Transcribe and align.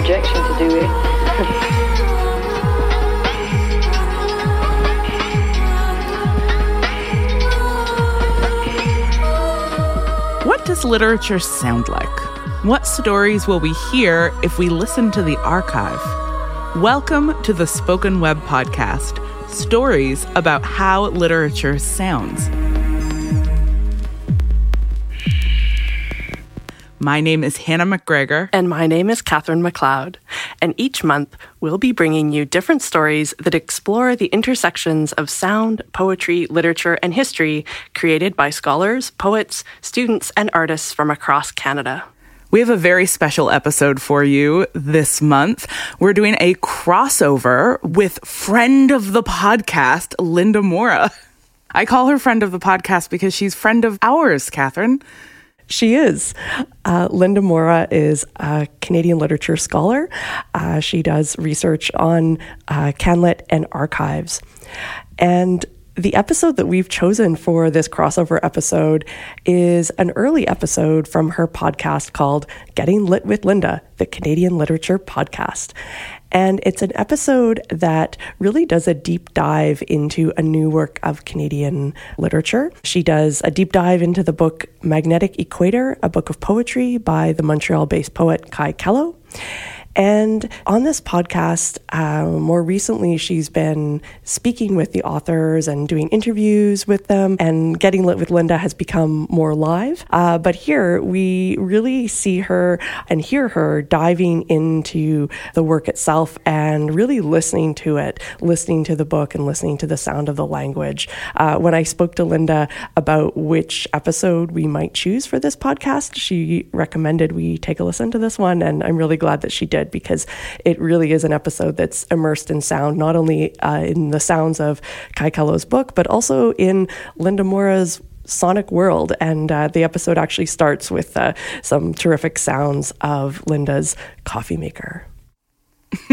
projection 0.00 0.36
to 0.36 0.58
do, 0.60 0.78
eh? 0.78 0.86
What 10.44 10.64
does 10.64 10.84
literature 10.84 11.40
sound 11.40 11.88
like? 11.88 12.06
What 12.64 12.86
stories 12.86 13.48
will 13.48 13.58
we 13.58 13.74
hear 13.90 14.32
if 14.44 14.56
we 14.56 14.68
listen 14.68 15.10
to 15.10 15.22
the 15.24 15.36
archive? 15.38 16.00
Welcome 16.80 17.42
to 17.42 17.52
the 17.52 17.66
Spoken 17.66 18.20
Web 18.20 18.40
Podcast 18.42 19.18
stories 19.50 20.26
about 20.36 20.62
how 20.62 21.06
literature 21.06 21.76
sounds. 21.80 22.48
My 27.00 27.20
name 27.20 27.44
is 27.44 27.58
Hannah 27.58 27.86
McGregor. 27.86 28.48
And 28.52 28.68
my 28.68 28.88
name 28.88 29.08
is 29.08 29.22
Catherine 29.22 29.62
McLeod. 29.62 30.16
And 30.60 30.74
each 30.76 31.04
month, 31.04 31.36
we'll 31.60 31.78
be 31.78 31.92
bringing 31.92 32.32
you 32.32 32.44
different 32.44 32.82
stories 32.82 33.34
that 33.38 33.54
explore 33.54 34.16
the 34.16 34.26
intersections 34.26 35.12
of 35.12 35.30
sound, 35.30 35.82
poetry, 35.92 36.46
literature, 36.46 36.98
and 37.00 37.14
history 37.14 37.64
created 37.94 38.34
by 38.34 38.50
scholars, 38.50 39.12
poets, 39.12 39.62
students, 39.80 40.32
and 40.36 40.50
artists 40.52 40.92
from 40.92 41.08
across 41.08 41.52
Canada. 41.52 42.04
We 42.50 42.58
have 42.58 42.70
a 42.70 42.76
very 42.76 43.06
special 43.06 43.48
episode 43.48 44.02
for 44.02 44.24
you 44.24 44.66
this 44.72 45.22
month. 45.22 45.68
We're 46.00 46.14
doing 46.14 46.36
a 46.40 46.54
crossover 46.54 47.80
with 47.84 48.18
friend 48.24 48.90
of 48.90 49.12
the 49.12 49.22
podcast, 49.22 50.16
Linda 50.18 50.62
Morra. 50.62 51.12
I 51.70 51.84
call 51.84 52.08
her 52.08 52.18
friend 52.18 52.42
of 52.42 52.50
the 52.50 52.58
podcast 52.58 53.08
because 53.08 53.34
she's 53.34 53.54
friend 53.54 53.84
of 53.84 54.00
ours, 54.02 54.50
Catherine. 54.50 55.00
She 55.68 55.94
is. 55.94 56.34
Uh, 56.84 57.08
Linda 57.10 57.42
Morra 57.42 57.86
is 57.90 58.24
a 58.36 58.66
Canadian 58.80 59.18
literature 59.18 59.56
scholar. 59.56 60.08
Uh, 60.54 60.80
she 60.80 61.02
does 61.02 61.38
research 61.38 61.90
on 61.94 62.38
uh, 62.68 62.92
CanLit 62.98 63.42
and 63.50 63.66
archives. 63.72 64.40
And 65.18 65.64
the 65.94 66.14
episode 66.14 66.56
that 66.56 66.66
we've 66.66 66.88
chosen 66.88 67.34
for 67.34 67.70
this 67.70 67.88
crossover 67.88 68.38
episode 68.44 69.04
is 69.44 69.90
an 69.90 70.12
early 70.12 70.46
episode 70.46 71.08
from 71.08 71.30
her 71.30 71.48
podcast 71.48 72.12
called 72.12 72.46
Getting 72.76 73.04
Lit 73.04 73.26
with 73.26 73.44
Linda, 73.44 73.82
the 73.96 74.06
Canadian 74.06 74.56
Literature 74.56 75.00
Podcast. 75.00 75.72
And 76.30 76.60
it's 76.64 76.82
an 76.82 76.92
episode 76.94 77.60
that 77.70 78.16
really 78.38 78.66
does 78.66 78.86
a 78.86 78.94
deep 78.94 79.32
dive 79.34 79.82
into 79.88 80.32
a 80.36 80.42
new 80.42 80.68
work 80.68 80.98
of 81.02 81.24
Canadian 81.24 81.94
literature. 82.18 82.70
She 82.84 83.02
does 83.02 83.40
a 83.44 83.50
deep 83.50 83.72
dive 83.72 84.02
into 84.02 84.22
the 84.22 84.32
book 84.32 84.66
Magnetic 84.82 85.38
Equator, 85.38 85.98
a 86.02 86.08
book 86.08 86.30
of 86.30 86.40
poetry 86.40 86.98
by 86.98 87.32
the 87.32 87.42
Montreal 87.42 87.86
based 87.86 88.14
poet 88.14 88.50
Kaie 88.50 88.72
Kellough. 88.72 89.16
And 89.96 90.48
on 90.66 90.84
this 90.84 91.00
podcast, 91.00 91.78
uh, 91.88 92.24
more 92.26 92.62
recently, 92.62 93.16
she's 93.16 93.48
been 93.48 94.00
speaking 94.22 94.76
with 94.76 94.92
the 94.92 95.02
authors 95.02 95.66
and 95.66 95.88
doing 95.88 96.08
interviews 96.08 96.86
with 96.86 97.08
them, 97.08 97.36
and 97.40 97.78
Getting 97.78 98.04
Lit 98.04 98.16
with 98.18 98.30
Linda 98.30 98.58
has 98.58 98.74
become 98.74 99.26
more 99.28 99.54
live. 99.54 100.04
Uh, 100.10 100.38
but 100.38 100.54
here, 100.54 101.02
we 101.02 101.56
really 101.58 102.06
see 102.06 102.38
her 102.40 102.78
and 103.08 103.20
hear 103.20 103.48
her 103.48 103.82
diving 103.82 104.42
into 104.42 105.28
the 105.54 105.62
work 105.62 105.88
itself 105.88 106.38
and 106.46 106.94
really 106.94 107.20
listening 107.20 107.74
to 107.76 107.96
it, 107.96 108.20
listening 108.40 108.84
to 108.84 108.94
the 108.94 109.04
book 109.04 109.34
and 109.34 109.46
listening 109.46 109.78
to 109.78 109.86
the 109.86 109.96
sound 109.96 110.28
of 110.28 110.36
the 110.36 110.46
language. 110.46 111.08
Uh, 111.34 111.56
when 111.58 111.74
I 111.74 111.82
spoke 111.82 112.14
to 112.16 112.24
Linda 112.24 112.68
about 112.96 113.36
which 113.36 113.88
episode 113.92 114.52
we 114.52 114.66
might 114.66 114.94
choose 114.94 115.26
for 115.26 115.40
this 115.40 115.56
podcast, 115.56 116.12
she 116.14 116.68
recommended 116.72 117.32
we 117.32 117.58
take 117.58 117.80
a 117.80 117.84
listen 117.84 118.10
to 118.12 118.18
this 118.18 118.38
one, 118.38 118.62
and 118.62 118.84
I'm 118.84 118.96
really 118.96 119.16
glad 119.16 119.40
that 119.40 119.50
she 119.50 119.66
did 119.66 119.87
because 119.90 120.26
it 120.64 120.80
really 120.80 121.12
is 121.12 121.24
an 121.24 121.32
episode 121.32 121.76
that's 121.76 122.04
immersed 122.04 122.50
in 122.50 122.60
sound, 122.60 122.98
not 122.98 123.16
only 123.16 123.58
uh, 123.60 123.80
in 123.80 124.10
the 124.10 124.20
sounds 124.20 124.60
of 124.60 124.80
Kaie 125.16 125.30
Kellough's 125.30 125.64
book, 125.64 125.94
but 125.94 126.06
also 126.06 126.52
in 126.52 126.88
Linda 127.16 127.44
Morra's 127.44 128.00
sonic 128.24 128.70
world. 128.70 129.12
And 129.20 129.50
uh, 129.50 129.68
the 129.68 129.84
episode 129.84 130.18
actually 130.18 130.46
starts 130.46 130.90
with 130.90 131.16
uh, 131.16 131.34
some 131.62 131.94
terrific 131.94 132.38
sounds 132.38 132.92
of 133.00 133.42
Linda's 133.46 133.96
coffee 134.24 134.56
maker. 134.56 135.06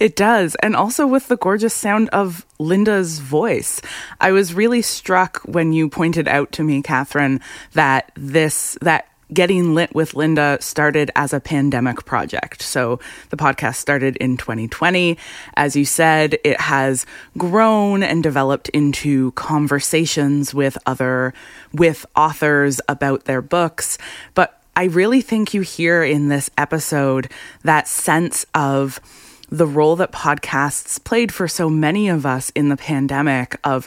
it 0.00 0.16
does. 0.16 0.56
And 0.62 0.74
also 0.74 1.06
with 1.06 1.28
the 1.28 1.36
gorgeous 1.36 1.74
sound 1.74 2.08
of 2.10 2.46
Linda's 2.58 3.18
voice. 3.18 3.80
I 4.20 4.32
was 4.32 4.54
really 4.54 4.82
struck 4.82 5.42
when 5.44 5.72
you 5.72 5.88
pointed 5.88 6.28
out 6.28 6.52
to 6.52 6.64
me, 6.64 6.82
Catherine, 6.82 7.40
that 7.74 8.12
this, 8.16 8.78
that 8.80 9.08
Getting 9.32 9.74
Lit 9.74 9.94
with 9.94 10.14
Linda 10.14 10.58
started 10.60 11.10
as 11.16 11.32
a 11.32 11.40
pandemic 11.40 12.04
project. 12.04 12.62
So 12.62 13.00
the 13.30 13.36
podcast 13.36 13.76
started 13.76 14.16
in 14.16 14.36
2020. 14.36 15.16
As 15.54 15.76
you 15.76 15.84
said, 15.84 16.38
it 16.44 16.60
has 16.60 17.06
grown 17.38 18.02
and 18.02 18.22
developed 18.22 18.68
into 18.70 19.32
conversations 19.32 20.52
with 20.52 20.76
other, 20.86 21.34
with 21.72 22.04
authors 22.16 22.80
about 22.88 23.24
their 23.24 23.42
books. 23.42 23.98
But 24.34 24.60
I 24.74 24.84
really 24.84 25.20
think 25.20 25.54
you 25.54 25.60
hear 25.60 26.02
in 26.02 26.28
this 26.28 26.50
episode 26.56 27.30
that 27.62 27.88
sense 27.88 28.46
of 28.54 29.00
the 29.52 29.66
role 29.66 29.96
that 29.96 30.12
podcasts 30.12 31.02
played 31.04 31.30
for 31.30 31.46
so 31.46 31.68
many 31.68 32.08
of 32.08 32.24
us 32.24 32.50
in 32.54 32.70
the 32.70 32.76
pandemic 32.76 33.60
of 33.64 33.86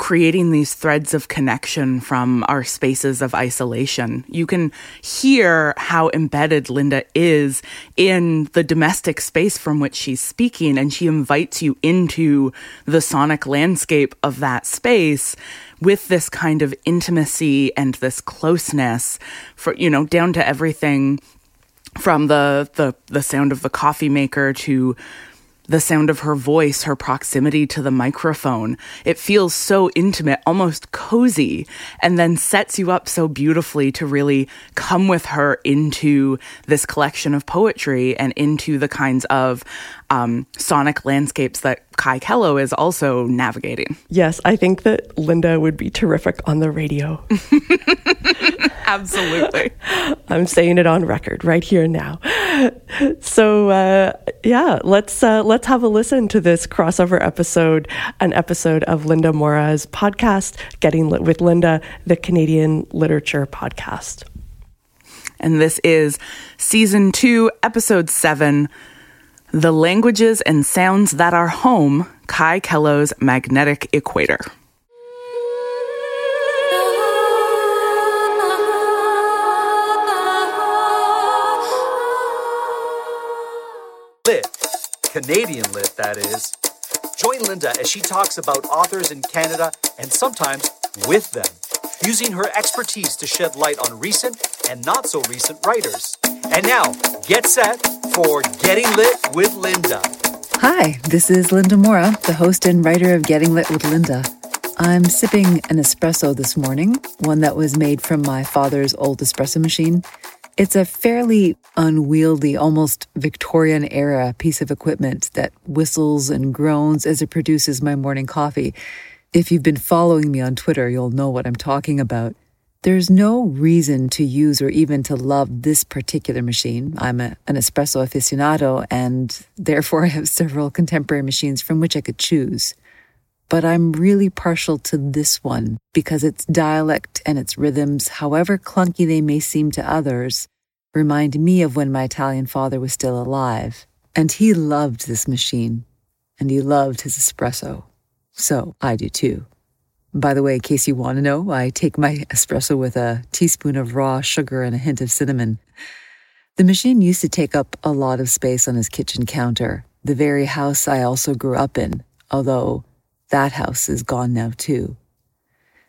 creating 0.00 0.50
these 0.50 0.72
threads 0.72 1.12
of 1.12 1.28
connection 1.28 2.00
from 2.00 2.42
our 2.48 2.64
spaces 2.64 3.20
of 3.20 3.34
isolation. 3.34 4.24
You 4.28 4.46
can 4.46 4.72
hear 5.02 5.74
how 5.76 6.08
embedded 6.14 6.70
Linda 6.70 7.04
is 7.14 7.60
in 7.98 8.44
the 8.54 8.64
domestic 8.64 9.20
space 9.20 9.58
from 9.58 9.78
which 9.78 9.94
she's 9.94 10.22
speaking, 10.22 10.78
and 10.78 10.90
she 10.90 11.06
invites 11.06 11.60
you 11.60 11.76
into 11.82 12.50
the 12.86 13.02
sonic 13.02 13.46
landscape 13.46 14.14
of 14.22 14.40
that 14.40 14.64
space 14.64 15.36
with 15.82 16.08
this 16.08 16.30
kind 16.30 16.62
of 16.62 16.74
intimacy 16.86 17.76
and 17.76 17.96
this 17.96 18.22
closeness 18.22 19.18
for, 19.54 19.74
you 19.74 19.90
know, 19.90 20.06
down 20.06 20.32
to 20.32 20.48
everything 20.48 21.20
from 21.98 22.28
the 22.28 22.70
the 22.74 22.94
the 23.08 23.22
sound 23.22 23.52
of 23.52 23.60
the 23.60 23.70
coffee 23.70 24.08
maker 24.08 24.54
to 24.54 24.96
the 25.70 25.80
sound 25.80 26.10
of 26.10 26.18
her 26.18 26.34
voice, 26.34 26.82
her 26.82 26.96
proximity 26.96 27.64
to 27.64 27.80
the 27.80 27.92
microphone. 27.92 28.76
It 29.04 29.16
feels 29.16 29.54
so 29.54 29.88
intimate, 29.90 30.40
almost 30.44 30.90
cozy, 30.90 31.64
and 32.00 32.18
then 32.18 32.36
sets 32.36 32.76
you 32.76 32.90
up 32.90 33.08
so 33.08 33.28
beautifully 33.28 33.92
to 33.92 34.04
really 34.04 34.48
come 34.74 35.06
with 35.06 35.26
her 35.26 35.60
into 35.64 36.40
this 36.66 36.84
collection 36.84 37.34
of 37.34 37.46
poetry 37.46 38.16
and 38.18 38.32
into 38.32 38.78
the 38.78 38.88
kinds 38.88 39.24
of 39.26 39.62
um, 40.10 40.46
sonic 40.58 41.04
landscapes 41.04 41.60
that 41.60 41.84
Kaie 41.96 42.18
Kellough 42.18 42.56
is 42.56 42.72
also 42.72 43.26
navigating. 43.26 43.96
Yes, 44.08 44.40
I 44.44 44.56
think 44.56 44.82
that 44.82 45.16
Linda 45.16 45.60
would 45.60 45.76
be 45.76 45.88
terrific 45.88 46.40
on 46.48 46.58
the 46.58 46.70
radio. 46.70 47.24
Absolutely. 48.86 49.70
I'm 50.28 50.46
saying 50.46 50.78
it 50.78 50.86
on 50.86 51.04
record 51.04 51.44
right 51.44 51.64
here 51.64 51.86
now. 51.86 52.18
So 53.20 53.70
uh, 53.70 54.12
yeah, 54.44 54.80
let's 54.84 55.22
uh, 55.22 55.42
let's 55.42 55.66
have 55.66 55.82
a 55.82 55.88
listen 55.88 56.28
to 56.28 56.42
this 56.42 56.66
crossover 56.66 57.18
episode, 57.22 57.88
an 58.18 58.34
episode 58.34 58.84
of 58.84 59.06
Linda 59.06 59.32
Morra's 59.32 59.86
podcast, 59.86 60.58
Getting 60.80 61.08
Lit 61.08 61.22
with 61.22 61.40
Linda, 61.40 61.80
the 62.06 62.16
Canadian 62.16 62.86
Literature 62.92 63.46
Podcast. 63.46 64.24
And 65.38 65.58
this 65.58 65.78
is 65.84 66.18
season 66.58 67.12
two, 67.12 67.50
episode 67.62 68.10
seven 68.10 68.68
the 69.52 69.72
Languages 69.72 70.40
and 70.42 70.64
Sounds 70.64 71.12
That 71.12 71.34
Are 71.34 71.48
Home, 71.48 72.06
Kaie 72.28 72.60
Kellough's 72.60 73.12
Magnetic 73.20 73.88
Equator. 73.92 74.38
Lit, 84.26 84.46
Canadian 85.02 85.72
lit, 85.72 85.92
that 85.96 86.16
is. 86.16 86.52
Join 87.16 87.40
Linda 87.40 87.72
as 87.80 87.90
she 87.90 88.00
talks 88.00 88.38
about 88.38 88.64
authors 88.66 89.10
in 89.10 89.20
Canada 89.22 89.72
and 89.98 90.12
sometimes 90.12 90.70
with 91.06 91.30
them, 91.32 91.46
using 92.04 92.32
her 92.32 92.46
expertise 92.56 93.16
to 93.16 93.26
shed 93.26 93.56
light 93.56 93.78
on 93.78 93.98
recent 93.98 94.36
and 94.68 94.84
not 94.84 95.06
so 95.06 95.20
recent 95.28 95.64
writers. 95.66 96.16
And 96.24 96.66
now, 96.66 96.92
get 97.26 97.46
set 97.46 97.84
for 98.14 98.42
Getting 98.62 98.90
Lit 98.96 99.16
with 99.34 99.54
Linda. 99.54 100.02
Hi, 100.54 100.98
this 101.08 101.30
is 101.30 101.52
Linda 101.52 101.76
Morra, 101.76 102.16
the 102.26 102.34
host 102.34 102.66
and 102.66 102.84
writer 102.84 103.14
of 103.14 103.22
Getting 103.22 103.54
Lit 103.54 103.70
with 103.70 103.84
Linda. 103.84 104.22
I'm 104.78 105.04
sipping 105.04 105.46
an 105.68 105.76
espresso 105.76 106.34
this 106.34 106.56
morning, 106.56 106.96
one 107.20 107.40
that 107.40 107.56
was 107.56 107.76
made 107.76 108.00
from 108.00 108.22
my 108.22 108.44
father's 108.44 108.94
old 108.94 109.18
espresso 109.20 109.60
machine. 109.60 110.02
It's 110.56 110.76
a 110.76 110.84
fairly 110.84 111.56
unwieldy, 111.76 112.56
almost 112.56 113.08
Victorian 113.16 113.90
era 113.92 114.34
piece 114.36 114.60
of 114.60 114.70
equipment 114.70 115.30
that 115.34 115.52
whistles 115.66 116.28
and 116.28 116.52
groans 116.52 117.06
as 117.06 117.22
it 117.22 117.30
produces 117.30 117.80
my 117.80 117.94
morning 117.94 118.26
coffee. 118.26 118.74
If 119.32 119.52
you've 119.52 119.62
been 119.62 119.76
following 119.76 120.32
me 120.32 120.40
on 120.40 120.56
Twitter, 120.56 120.88
you'll 120.88 121.12
know 121.12 121.28
what 121.30 121.46
I'm 121.46 121.54
talking 121.54 122.00
about. 122.00 122.34
There's 122.82 123.08
no 123.08 123.44
reason 123.44 124.08
to 124.08 124.24
use 124.24 124.60
or 124.60 124.68
even 124.70 125.04
to 125.04 125.14
love 125.14 125.62
this 125.62 125.84
particular 125.84 126.42
machine. 126.42 126.94
I'm 126.98 127.20
a, 127.20 127.36
an 127.46 127.54
espresso 127.54 128.04
aficionado, 128.04 128.84
and 128.90 129.46
therefore 129.56 130.04
I 130.06 130.08
have 130.08 130.28
several 130.28 130.68
contemporary 130.68 131.22
machines 131.22 131.62
from 131.62 131.78
which 131.78 131.96
I 131.96 132.00
could 132.00 132.18
choose. 132.18 132.74
But 133.48 133.64
I'm 133.64 133.92
really 133.92 134.30
partial 134.30 134.78
to 134.78 134.98
this 134.98 135.44
one 135.44 135.78
because 135.92 136.24
its 136.24 136.44
dialect 136.46 137.22
and 137.24 137.38
its 137.38 137.56
rhythms, 137.56 138.08
however 138.08 138.58
clunky 138.58 139.06
they 139.06 139.20
may 139.20 139.38
seem 139.38 139.70
to 139.72 139.88
others, 139.88 140.48
remind 140.92 141.38
me 141.38 141.62
of 141.62 141.76
when 141.76 141.92
my 141.92 142.02
Italian 142.02 142.46
father 142.46 142.80
was 142.80 142.92
still 142.92 143.22
alive. 143.22 143.86
And 144.16 144.32
he 144.32 144.54
loved 144.54 145.06
this 145.06 145.28
machine, 145.28 145.84
and 146.40 146.50
he 146.50 146.60
loved 146.60 147.02
his 147.02 147.16
espresso. 147.16 147.84
So 148.40 148.74
I 148.80 148.96
do 148.96 149.08
too. 149.08 149.44
By 150.14 150.34
the 150.34 150.42
way, 150.42 150.54
in 150.54 150.60
case 150.60 150.88
you 150.88 150.94
want 150.94 151.16
to 151.18 151.22
know, 151.22 151.50
I 151.50 151.68
take 151.68 151.98
my 151.98 152.16
espresso 152.30 152.76
with 152.76 152.96
a 152.96 153.22
teaspoon 153.32 153.76
of 153.76 153.94
raw 153.94 154.22
sugar 154.22 154.62
and 154.62 154.74
a 154.74 154.78
hint 154.78 155.00
of 155.00 155.10
cinnamon. 155.10 155.58
The 156.56 156.64
machine 156.64 157.00
used 157.00 157.20
to 157.20 157.28
take 157.28 157.54
up 157.54 157.76
a 157.84 157.92
lot 157.92 158.18
of 158.18 158.30
space 158.30 158.66
on 158.66 158.74
his 158.74 158.88
kitchen 158.88 159.26
counter, 159.26 159.84
the 160.02 160.14
very 160.14 160.46
house 160.46 160.88
I 160.88 161.02
also 161.02 161.34
grew 161.34 161.56
up 161.56 161.78
in, 161.78 162.02
although 162.30 162.84
that 163.28 163.52
house 163.52 163.88
is 163.88 164.02
gone 164.02 164.32
now 164.32 164.52
too. 164.56 164.96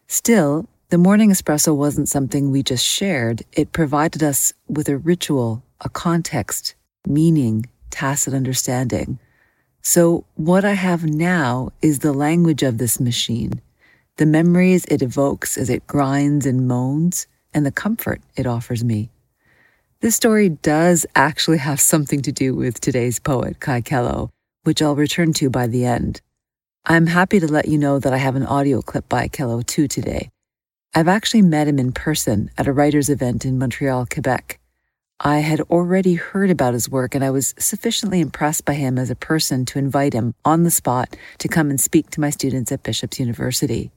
Still, 0.07 0.67
the 0.89 0.97
morning 0.97 1.31
espresso 1.31 1.75
wasn't 1.75 2.09
something 2.09 2.51
we 2.51 2.63
just 2.63 2.85
shared. 2.85 3.43
It 3.53 3.71
provided 3.71 4.21
us 4.21 4.53
with 4.67 4.89
a 4.89 4.97
ritual, 4.97 5.63
a 5.79 5.89
context, 5.89 6.75
meaning, 7.07 7.65
tacit 7.89 8.33
understanding. 8.33 9.19
So, 9.81 10.25
what 10.35 10.63
I 10.63 10.73
have 10.73 11.03
now 11.03 11.71
is 11.81 11.99
the 11.99 12.13
language 12.13 12.63
of 12.63 12.77
this 12.77 12.99
machine 12.99 13.61
the 14.17 14.25
memories 14.27 14.85
it 14.85 15.01
evokes 15.01 15.57
as 15.57 15.69
it 15.69 15.87
grinds 15.87 16.45
and 16.45 16.67
moans, 16.67 17.25
and 17.53 17.65
the 17.65 17.71
comfort 17.71 18.21
it 18.35 18.45
offers 18.45 18.83
me. 18.83 19.09
This 20.01 20.15
story 20.15 20.49
does 20.49 21.07
actually 21.15 21.57
have 21.57 21.79
something 21.79 22.21
to 22.21 22.31
do 22.31 22.53
with 22.53 22.79
today's 22.79 23.17
poet, 23.17 23.59
Kaie 23.59 23.81
Kellough, 23.81 24.29
which 24.63 24.81
I'll 24.81 24.95
return 24.95 25.33
to 25.33 25.49
by 25.49 25.65
the 25.65 25.85
end. 25.85 26.21
I'm 26.85 27.07
happy 27.07 27.39
to 27.39 27.51
let 27.51 27.67
you 27.67 27.79
know 27.79 27.97
that 27.97 28.13
I 28.13 28.17
have 28.17 28.35
an 28.35 28.45
audio 28.45 28.81
clip 28.81 29.09
by 29.09 29.27
Kellough 29.27 29.63
too 29.63 29.87
today. 29.87 30.29
I've 30.93 31.07
actually 31.07 31.41
met 31.41 31.67
him 31.67 31.79
in 31.79 31.91
person 31.91 32.51
at 32.59 32.67
a 32.67 32.73
writer's 32.73 33.09
event 33.09 33.43
in 33.43 33.57
Montreal, 33.57 34.05
Quebec. 34.05 34.60
I 35.23 35.37
had 35.37 35.61
already 35.61 36.15
heard 36.15 36.49
about 36.49 36.73
his 36.73 36.89
work 36.89 37.13
and 37.13 37.23
I 37.23 37.29
was 37.29 37.53
sufficiently 37.59 38.21
impressed 38.21 38.65
by 38.65 38.73
him 38.73 38.97
as 38.97 39.11
a 39.11 39.15
person 39.15 39.65
to 39.67 39.77
invite 39.77 40.13
him 40.13 40.33
on 40.43 40.63
the 40.63 40.71
spot 40.71 41.15
to 41.37 41.47
come 41.47 41.69
and 41.69 41.79
speak 41.79 42.09
to 42.09 42.19
my 42.19 42.31
students 42.31 42.71
at 42.71 42.81
Bishop's 42.81 43.19
University. 43.19 43.91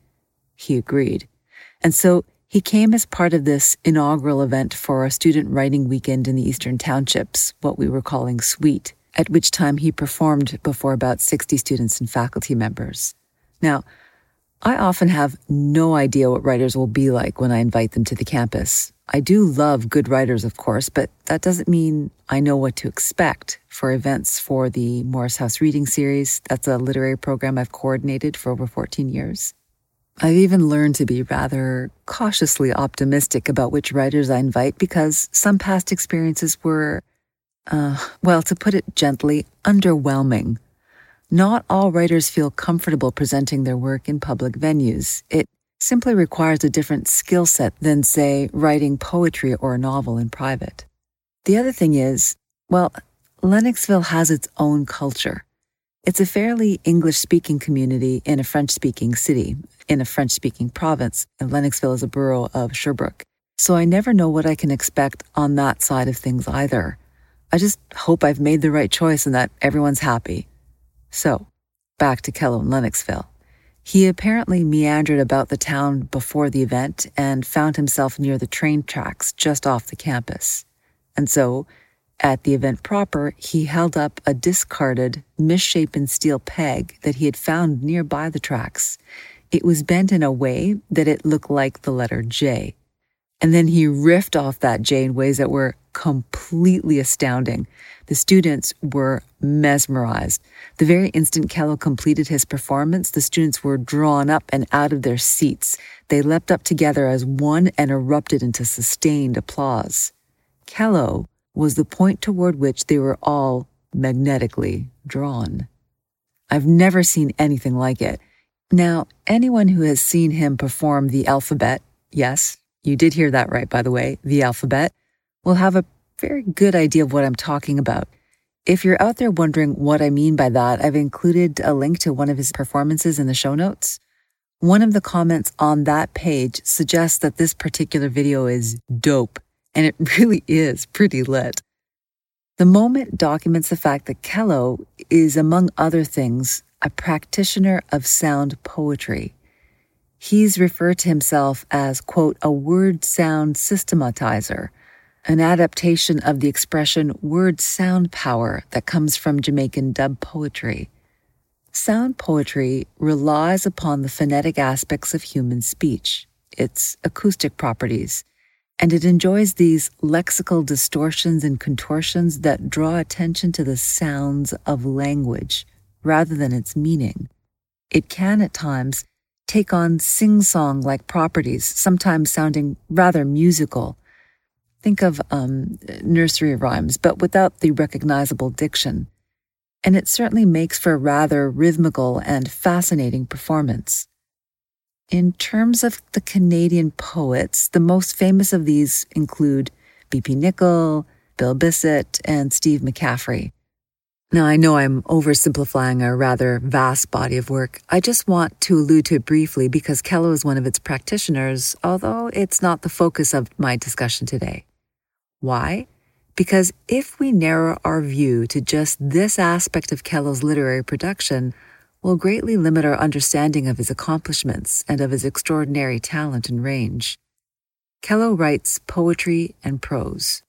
He 0.55 0.77
agreed. 0.77 1.27
And 1.81 1.95
so 1.95 2.27
he 2.47 2.61
came 2.61 2.93
as 2.93 3.07
part 3.07 3.33
of 3.33 3.47
this 3.47 3.75
inaugural 3.87 4.43
event 4.43 4.75
for 4.75 5.07
a 5.07 5.11
student 5.11 5.49
writing 5.49 5.89
weekend 5.89 6.29
in 6.29 6.37
the 6.37 6.47
Eastern 6.47 6.77
Townships, 6.77 7.55
what 7.63 7.79
we 7.79 7.89
were 7.89 8.03
calling 8.03 8.39
Sweet, 8.43 8.93
at 9.17 9.31
which 9.31 9.51
time 9.51 9.79
he 9.79 9.91
performed 9.91 10.61
before 10.63 10.93
about 10.93 11.23
60 11.23 11.57
students 11.57 12.01
and 12.01 12.11
faculty 12.11 12.55
members. 12.55 13.15
Now, 13.63 13.83
I 14.67 14.77
often 14.77 15.09
have 15.09 15.37
no 15.47 15.95
idea 15.95 16.31
what 16.31 16.43
writers 16.43 16.75
will 16.75 16.87
be 16.87 17.11
like 17.11 17.39
when 17.39 17.53
I 17.53 17.59
invite 17.59 17.93
them 17.93 18.05
to 18.05 18.15
the 18.15 18.25
campus. 18.25 18.93
I 19.11 19.21
do 19.21 19.45
love 19.45 19.91
good 19.91 20.09
writers, 20.09 20.43
of 20.43 20.57
course, 20.57 20.89
but 20.89 21.11
that 21.27 21.43
doesn't 21.43 21.69
mean 21.69 22.11
I 22.31 22.41
know 22.41 22.57
what 22.57 22.75
to 22.77 22.89
expect 22.89 23.61
for 23.69 23.93
events 23.93 24.39
for 24.39 24.71
the 24.71 25.03
Morris 25.03 25.37
House 25.37 25.61
Reading 25.61 25.85
Series. 25.85 26.41
That's 26.49 26.67
a 26.67 26.79
literary 26.79 27.19
program 27.19 27.59
I've 27.59 27.73
coordinated 27.73 28.39
for 28.39 28.53
over 28.53 28.67
14 28.67 29.11
years. 29.11 29.53
I've 30.23 30.37
even 30.37 30.69
learned 30.69 30.95
to 30.95 31.05
be 31.05 31.23
rather 31.25 31.91
cautiously 32.07 32.73
optimistic 32.73 33.51
about 33.51 33.73
which 33.73 33.93
writers 33.93 34.31
I 34.31 34.39
invite 34.39 34.79
because 34.79 35.29
some 35.33 35.59
past 35.59 35.93
experiences 35.93 36.57
were, 36.63 37.03
uh, 37.71 37.99
well, 38.23 38.41
to 38.43 38.55
put 38.55 38.73
it 38.73 38.85
gently, 38.95 39.45
underwhelming. 39.65 40.57
Not 41.35 41.65
all 41.69 41.91
writers 41.91 42.31
feel 42.31 42.53
comfortable 42.53 43.11
presenting 43.11 43.65
their 43.65 43.77
work 43.77 44.09
in 44.09 44.21
public 44.21 44.53
venues. 44.53 45.25
It 45.31 45.49
simply 45.81 46.15
requires 46.15 46.63
a 46.63 46.71
different 46.71 47.09
skill 47.09 47.45
set 47.45 47.75
than, 47.81 48.05
say, 48.05 48.49
writing 48.53 48.99
poetry 48.99 49.53
or 49.57 49.75
a 49.75 49.79
novel 49.79 50.17
in 50.17 50.31
private. 50.31 50.87
The 51.45 51.57
other 51.57 51.73
thing 51.73 51.95
is, 51.95 52.37
well, 52.71 52.93
Lennoxville 53.43 54.05
has 54.05 54.31
its 54.31 54.47
own 54.59 54.87
culture. 54.87 55.45
It's 56.05 56.21
a 56.21 56.25
fairly 56.25 56.81
English 56.85 57.17
speaking 57.17 57.59
community 57.59 58.23
in 58.25 58.39
a 58.39 58.45
French 58.45 58.71
speaking 58.71 59.17
city, 59.17 59.57
in 59.89 60.01
a 60.01 60.05
French 60.05 60.31
speaking 60.31 60.71
province, 60.71 61.27
and 61.41 61.51
Lennoxville 61.51 61.95
is 61.95 62.05
a 62.05 62.07
borough 62.07 62.49
of 62.55 62.77
Sherbrooke. 62.77 63.25
So 63.59 63.75
I 63.75 63.87
never 63.87 64.15
know 64.15 64.29
what 64.29 64.47
I 64.47 64.55
can 64.55 64.71
expect 64.71 65.25
on 65.35 65.57
that 65.57 65.83
side 65.83 66.07
of 66.07 66.17
things 66.17 66.47
either. 66.47 66.97
I 67.51 67.59
just 67.59 67.81
hope 67.97 68.23
I've 68.23 68.39
made 68.39 68.63
the 68.63 68.71
right 68.71 68.89
choice 68.89 69.27
and 69.27 69.35
that 69.35 69.51
everyone's 69.61 69.99
happy. 69.99 70.47
So, 71.15 71.47
back 71.97 72.23
to 72.23 72.33
Kellough 72.33 72.63
and 72.63 72.73
Lennoxville. 72.73 73.27
He 73.85 74.09
apparently 74.09 74.65
meandered 74.65 75.21
about 75.21 75.49
the 75.49 75.57
town 75.57 76.01
before 76.01 76.51
the 76.51 76.61
event 76.61 77.07
and 77.17 77.47
found 77.47 77.77
himself 77.77 78.19
near 78.19 78.37
the 78.37 78.49
train 78.49 78.83
tracks 78.83 79.33
just 79.33 79.65
off 79.65 79.87
the 79.87 79.95
campus. 79.95 80.65
And 81.17 81.31
so, 81.31 81.69
at 82.19 82.43
the 82.43 82.55
event 82.55 82.83
proper, 82.83 83.33
he 83.37 83.67
held 83.67 83.97
up 83.97 84.21
a 84.27 84.35
discarded, 84.35 85.23
misshapen 85.39 86.09
steel 86.09 86.41
peg 86.41 86.99
that 87.03 87.17
he 87.17 87.27
had 87.27 87.37
found 87.37 87.85
nearby 87.85 88.29
the 88.29 88.41
tracks. 88.41 88.99
It 89.53 89.65
was 89.65 89.85
bent 89.85 90.11
in 90.11 90.25
a 90.25 90.33
way 90.33 90.81
that 90.91 91.07
it 91.07 91.25
looked 91.25 91.51
like 91.51 91.83
the 91.83 91.93
letter 91.93 92.23
J. 92.23 92.75
And 93.41 93.55
then 93.55 93.69
he 93.69 93.87
riffed 93.87 94.41
off 94.41 94.59
that 94.61 94.83
J 94.83 95.05
in 95.05 95.15
ways 95.15 95.39
that 95.39 95.51
were 95.51 95.77
completely 95.95 96.99
astounding. 96.99 97.67
The 98.07 98.15
students 98.15 98.75
were 98.83 99.23
mesmerized. 99.41 100.43
The 100.77 100.85
very 100.85 101.09
instant 101.11 101.49
Kellough 101.49 101.79
completed 101.79 102.29
his 102.29 102.45
performance, 102.45 103.11
the 103.11 103.23
students 103.23 103.65
were 103.65 103.79
drawn 103.79 104.29
up 104.29 104.45
and 104.51 104.67
out 104.73 104.93
of 104.93 105.03
their 105.03 105.17
seats. 105.17 105.79
They 106.09 106.21
leapt 106.21 106.51
up 106.51 106.65
together 106.65 107.09
as 107.09 107.25
one 107.25 107.71
and 107.79 107.91
erupted 107.91 108.43
into 108.43 108.67
sustained 108.67 109.39
applause. 109.39 110.13
Kellough 110.67 111.27
was 111.55 111.77
the 111.77 111.85
point 111.85 112.21
toward 112.21 112.59
which 112.59 112.87
they 112.87 112.99
were 112.99 113.19
all 113.23 113.67
magnetically 113.95 114.91
drawn. 115.07 115.69
I've 116.51 116.67
never 116.67 117.03
seen 117.03 117.33
anything 117.39 117.77
like 117.77 118.03
it. 118.03 118.21
Now, 118.73 119.07
anyone 119.27 119.69
who 119.69 119.83
has 119.83 120.01
seen 120.01 120.33
him 120.33 120.57
perform 120.57 121.09
the 121.09 121.27
alphabet, 121.27 121.81
yes, 122.11 122.59
you 122.83 122.97
did 122.97 123.15
hear 123.15 123.31
that 123.31 123.51
right, 123.51 123.69
by 123.69 123.83
the 123.83 123.91
way, 123.91 124.19
the 124.25 124.43
alphabet, 124.43 124.93
will 125.45 125.55
have 125.55 125.77
a 125.77 125.85
very 126.21 126.43
good 126.43 126.75
idea 126.75 127.05
of 127.05 127.13
what 127.13 127.25
I'm 127.25 127.35
talking 127.35 127.79
about. 127.79 128.09
If 128.67 128.85
you're 128.85 129.01
out 129.03 129.17
there 129.17 129.31
wondering 129.31 129.75
what 129.75 130.01
I 130.01 130.09
mean 130.11 130.37
by 130.37 130.49
that, 130.49 130.83
I've 130.83 130.97
included 130.97 131.61
a 131.63 131.75
link 131.75 131.99
to 132.01 132.13
one 132.13 132.31
of 132.31 132.39
his 132.39 132.51
performances 132.53 133.19
in 133.19 133.27
the 133.27 133.35
show 133.35 133.55
notes. 133.55 134.01
One 134.61 134.81
of 134.81 134.95
the 134.95 135.03
comments 135.03 135.53
on 135.59 135.85
that 135.85 136.15
page 136.15 136.63
suggests 136.65 137.19
that 137.19 137.37
this 137.37 137.53
particular 137.53 138.09
video 138.09 138.47
is 138.47 138.79
dope 139.01 139.39
and 139.75 139.85
it 139.85 139.95
really 140.19 140.43
is 140.49 140.87
pretty 140.87 141.23
lit. 141.23 141.61
The 142.57 142.65
moment 142.65 143.19
documents 143.19 143.69
the 143.69 143.77
fact 143.77 144.07
that 144.07 144.23
Kellough 144.23 144.79
is, 145.11 145.37
among 145.37 145.71
other 145.77 146.05
things, 146.05 146.63
a 146.81 146.89
practitioner 146.89 147.83
of 147.91 148.07
sound 148.07 148.63
poetry. 148.63 149.35
He's 150.19 150.59
referred 150.59 150.99
to 150.99 151.09
himself 151.09 151.67
as, 151.71 152.01
quote, 152.01 152.39
a 152.41 152.51
word 152.51 153.05
sound 153.05 153.57
systematizer, 153.57 154.69
an 155.27 155.41
adaptation 155.41 156.19
of 156.21 156.41
the 156.41 156.49
expression 156.49 157.19
word 157.23 157.61
sound 157.61 158.13
power 158.13 158.65
that 158.71 158.87
comes 158.87 159.17
from 159.17 159.41
Jamaican 159.41 159.93
dub 159.93 160.21
poetry. 160.21 160.91
Sound 161.73 162.19
poetry 162.19 162.87
relies 162.99 163.65
upon 163.65 164.03
the 164.03 164.09
phonetic 164.09 164.59
aspects 164.59 165.15
of 165.15 165.23
human 165.23 165.63
speech, 165.63 166.29
its 166.57 166.97
acoustic 167.03 167.57
properties, 167.57 168.23
and 168.79 168.93
it 168.93 169.05
enjoys 169.05 169.55
these 169.55 169.91
lexical 170.03 170.65
distortions 170.65 171.43
and 171.43 171.59
contortions 171.59 172.41
that 172.41 172.69
draw 172.69 172.99
attention 172.99 173.51
to 173.53 173.65
the 173.65 173.77
sounds 173.77 174.53
of 174.67 174.85
language 174.85 175.67
rather 176.03 176.35
than 176.35 176.53
its 176.53 176.77
meaning. 176.77 177.29
It 177.91 178.09
can 178.09 178.43
at 178.43 178.53
times 178.53 179.05
take 179.47 179.73
on 179.73 180.01
sing 180.01 180.43
song 180.43 180.83
like 180.83 181.07
properties, 181.07 181.65
sometimes 181.65 182.31
sounding 182.31 182.77
rather 182.91 183.25
musical. 183.25 183.97
Think 184.85 185.01
of 185.01 185.19
um, 185.31 185.79
nursery 186.03 186.55
rhymes, 186.55 186.99
but 186.99 187.19
without 187.23 187.61
the 187.61 187.71
recognizable 187.71 188.51
diction. 188.51 189.07
And 189.83 189.97
it 189.97 190.07
certainly 190.07 190.45
makes 190.45 190.79
for 190.79 190.93
a 190.93 190.99
rather 190.99 191.51
rhythmical 191.51 192.19
and 192.19 192.51
fascinating 192.51 193.25
performance. 193.25 194.07
In 195.09 195.33
terms 195.33 195.85
of 195.85 196.03
the 196.13 196.21
Canadian 196.21 196.91
poets, 196.91 197.69
the 197.69 197.81
most 197.81 198.15
famous 198.15 198.53
of 198.53 198.67
these 198.67 199.07
include 199.17 199.71
B.P. 200.11 200.35
Nichol, 200.35 201.07
Bill 201.39 201.55
Bissett, 201.55 202.21
and 202.27 202.53
Steve 202.53 202.83
McCaffery. 202.83 203.53
Now, 204.33 204.45
I 204.45 204.59
know 204.59 204.77
I'm 204.77 205.01
oversimplifying 205.05 206.07
a 206.07 206.15
rather 206.15 206.61
vast 206.63 207.11
body 207.11 207.39
of 207.39 207.49
work. 207.49 207.81
I 207.89 208.01
just 208.01 208.29
want 208.29 208.61
to 208.61 208.75
allude 208.75 209.07
to 209.07 209.15
it 209.15 209.25
briefly 209.25 209.67
because 209.67 210.03
Kellough 210.03 210.33
is 210.33 210.45
one 210.45 210.59
of 210.59 210.67
its 210.67 210.79
practitioners, 210.79 211.75
although 211.83 212.29
it's 212.35 212.61
not 212.61 212.83
the 212.83 212.91
focus 212.91 213.33
of 213.33 213.49
my 213.59 213.77
discussion 213.77 214.27
today. 214.27 214.67
Why? 215.45 215.89
Because 216.37 216.73
if 216.89 217.21
we 217.21 217.31
narrow 217.31 217.79
our 217.85 218.01
view 218.01 218.47
to 218.47 218.63
just 218.63 218.97
this 218.99 219.39
aspect 219.39 219.93
of 219.93 220.03
Kellough's 220.03 220.43
literary 220.43 220.83
production, 220.83 221.53
we'll 222.01 222.17
greatly 222.17 222.57
limit 222.57 222.87
our 222.87 222.97
understanding 222.97 223.69
of 223.69 223.77
his 223.77 223.91
accomplishments 223.91 224.87
and 224.89 225.03
of 225.03 225.11
his 225.11 225.23
extraordinary 225.23 226.01
talent 226.01 226.49
and 226.49 226.65
range. 226.65 227.19
Kellough 228.01 228.33
writes 228.33 228.81
poetry 228.87 229.55
and 229.63 229.83
prose. 229.83 230.43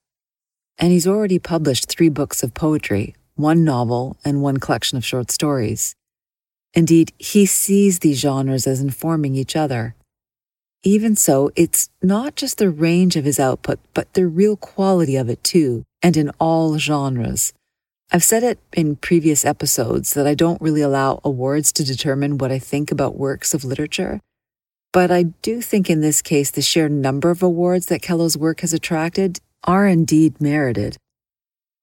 And 0.77 0.93
he's 0.93 1.07
already 1.07 1.39
published 1.39 1.89
three 1.89 2.09
books 2.09 2.41
of 2.41 2.53
poetry, 2.53 3.15
one 3.35 3.65
novel, 3.65 4.15
and 4.23 4.41
one 4.41 4.61
collection 4.61 4.97
of 4.97 5.03
short 5.03 5.29
stories. 5.29 5.93
Indeed, 6.73 7.11
he 7.17 7.45
sees 7.45 7.99
these 7.99 8.21
genres 8.21 8.65
as 8.65 8.79
informing 8.79 9.35
each 9.35 9.57
other. 9.57 9.93
Even 10.87 11.15
so, 11.15 11.49
it's 11.55 11.89
not 12.03 12.35
just 12.35 12.59
the 12.59 12.69
range 12.69 13.15
of 13.15 13.25
his 13.25 13.39
output, 13.39 13.79
but 13.95 14.13
the 14.13 14.27
real 14.27 14.55
quality 14.55 15.15
of 15.15 15.29
it 15.29 15.43
too, 15.43 15.83
and 16.03 16.15
in 16.15 16.29
all 16.39 16.77
genres. 16.77 17.53
I've 18.11 18.23
said 18.23 18.43
it 18.43 18.59
in 18.71 18.95
previous 18.97 19.43
episodes 19.43 20.13
that 20.13 20.27
I 20.27 20.35
don't 20.35 20.61
really 20.61 20.81
allow 20.81 21.21
awards 21.23 21.71
to 21.73 21.83
determine 21.83 22.37
what 22.37 22.51
I 22.51 22.59
think 22.59 22.91
about 22.91 23.17
works 23.17 23.55
of 23.55 23.65
literature. 23.65 24.21
But 24.93 25.09
I 25.09 25.23
do 25.23 25.59
think 25.59 25.89
in 25.89 26.01
this 26.01 26.21
case, 26.21 26.51
the 26.51 26.61
sheer 26.61 26.87
number 26.87 27.31
of 27.31 27.41
awards 27.41 27.87
that 27.87 28.03
Kellough's 28.03 28.37
work 28.37 28.61
has 28.61 28.71
attracted 28.71 29.39
are 29.63 29.87
indeed 29.87 30.39
merited. 30.39 30.97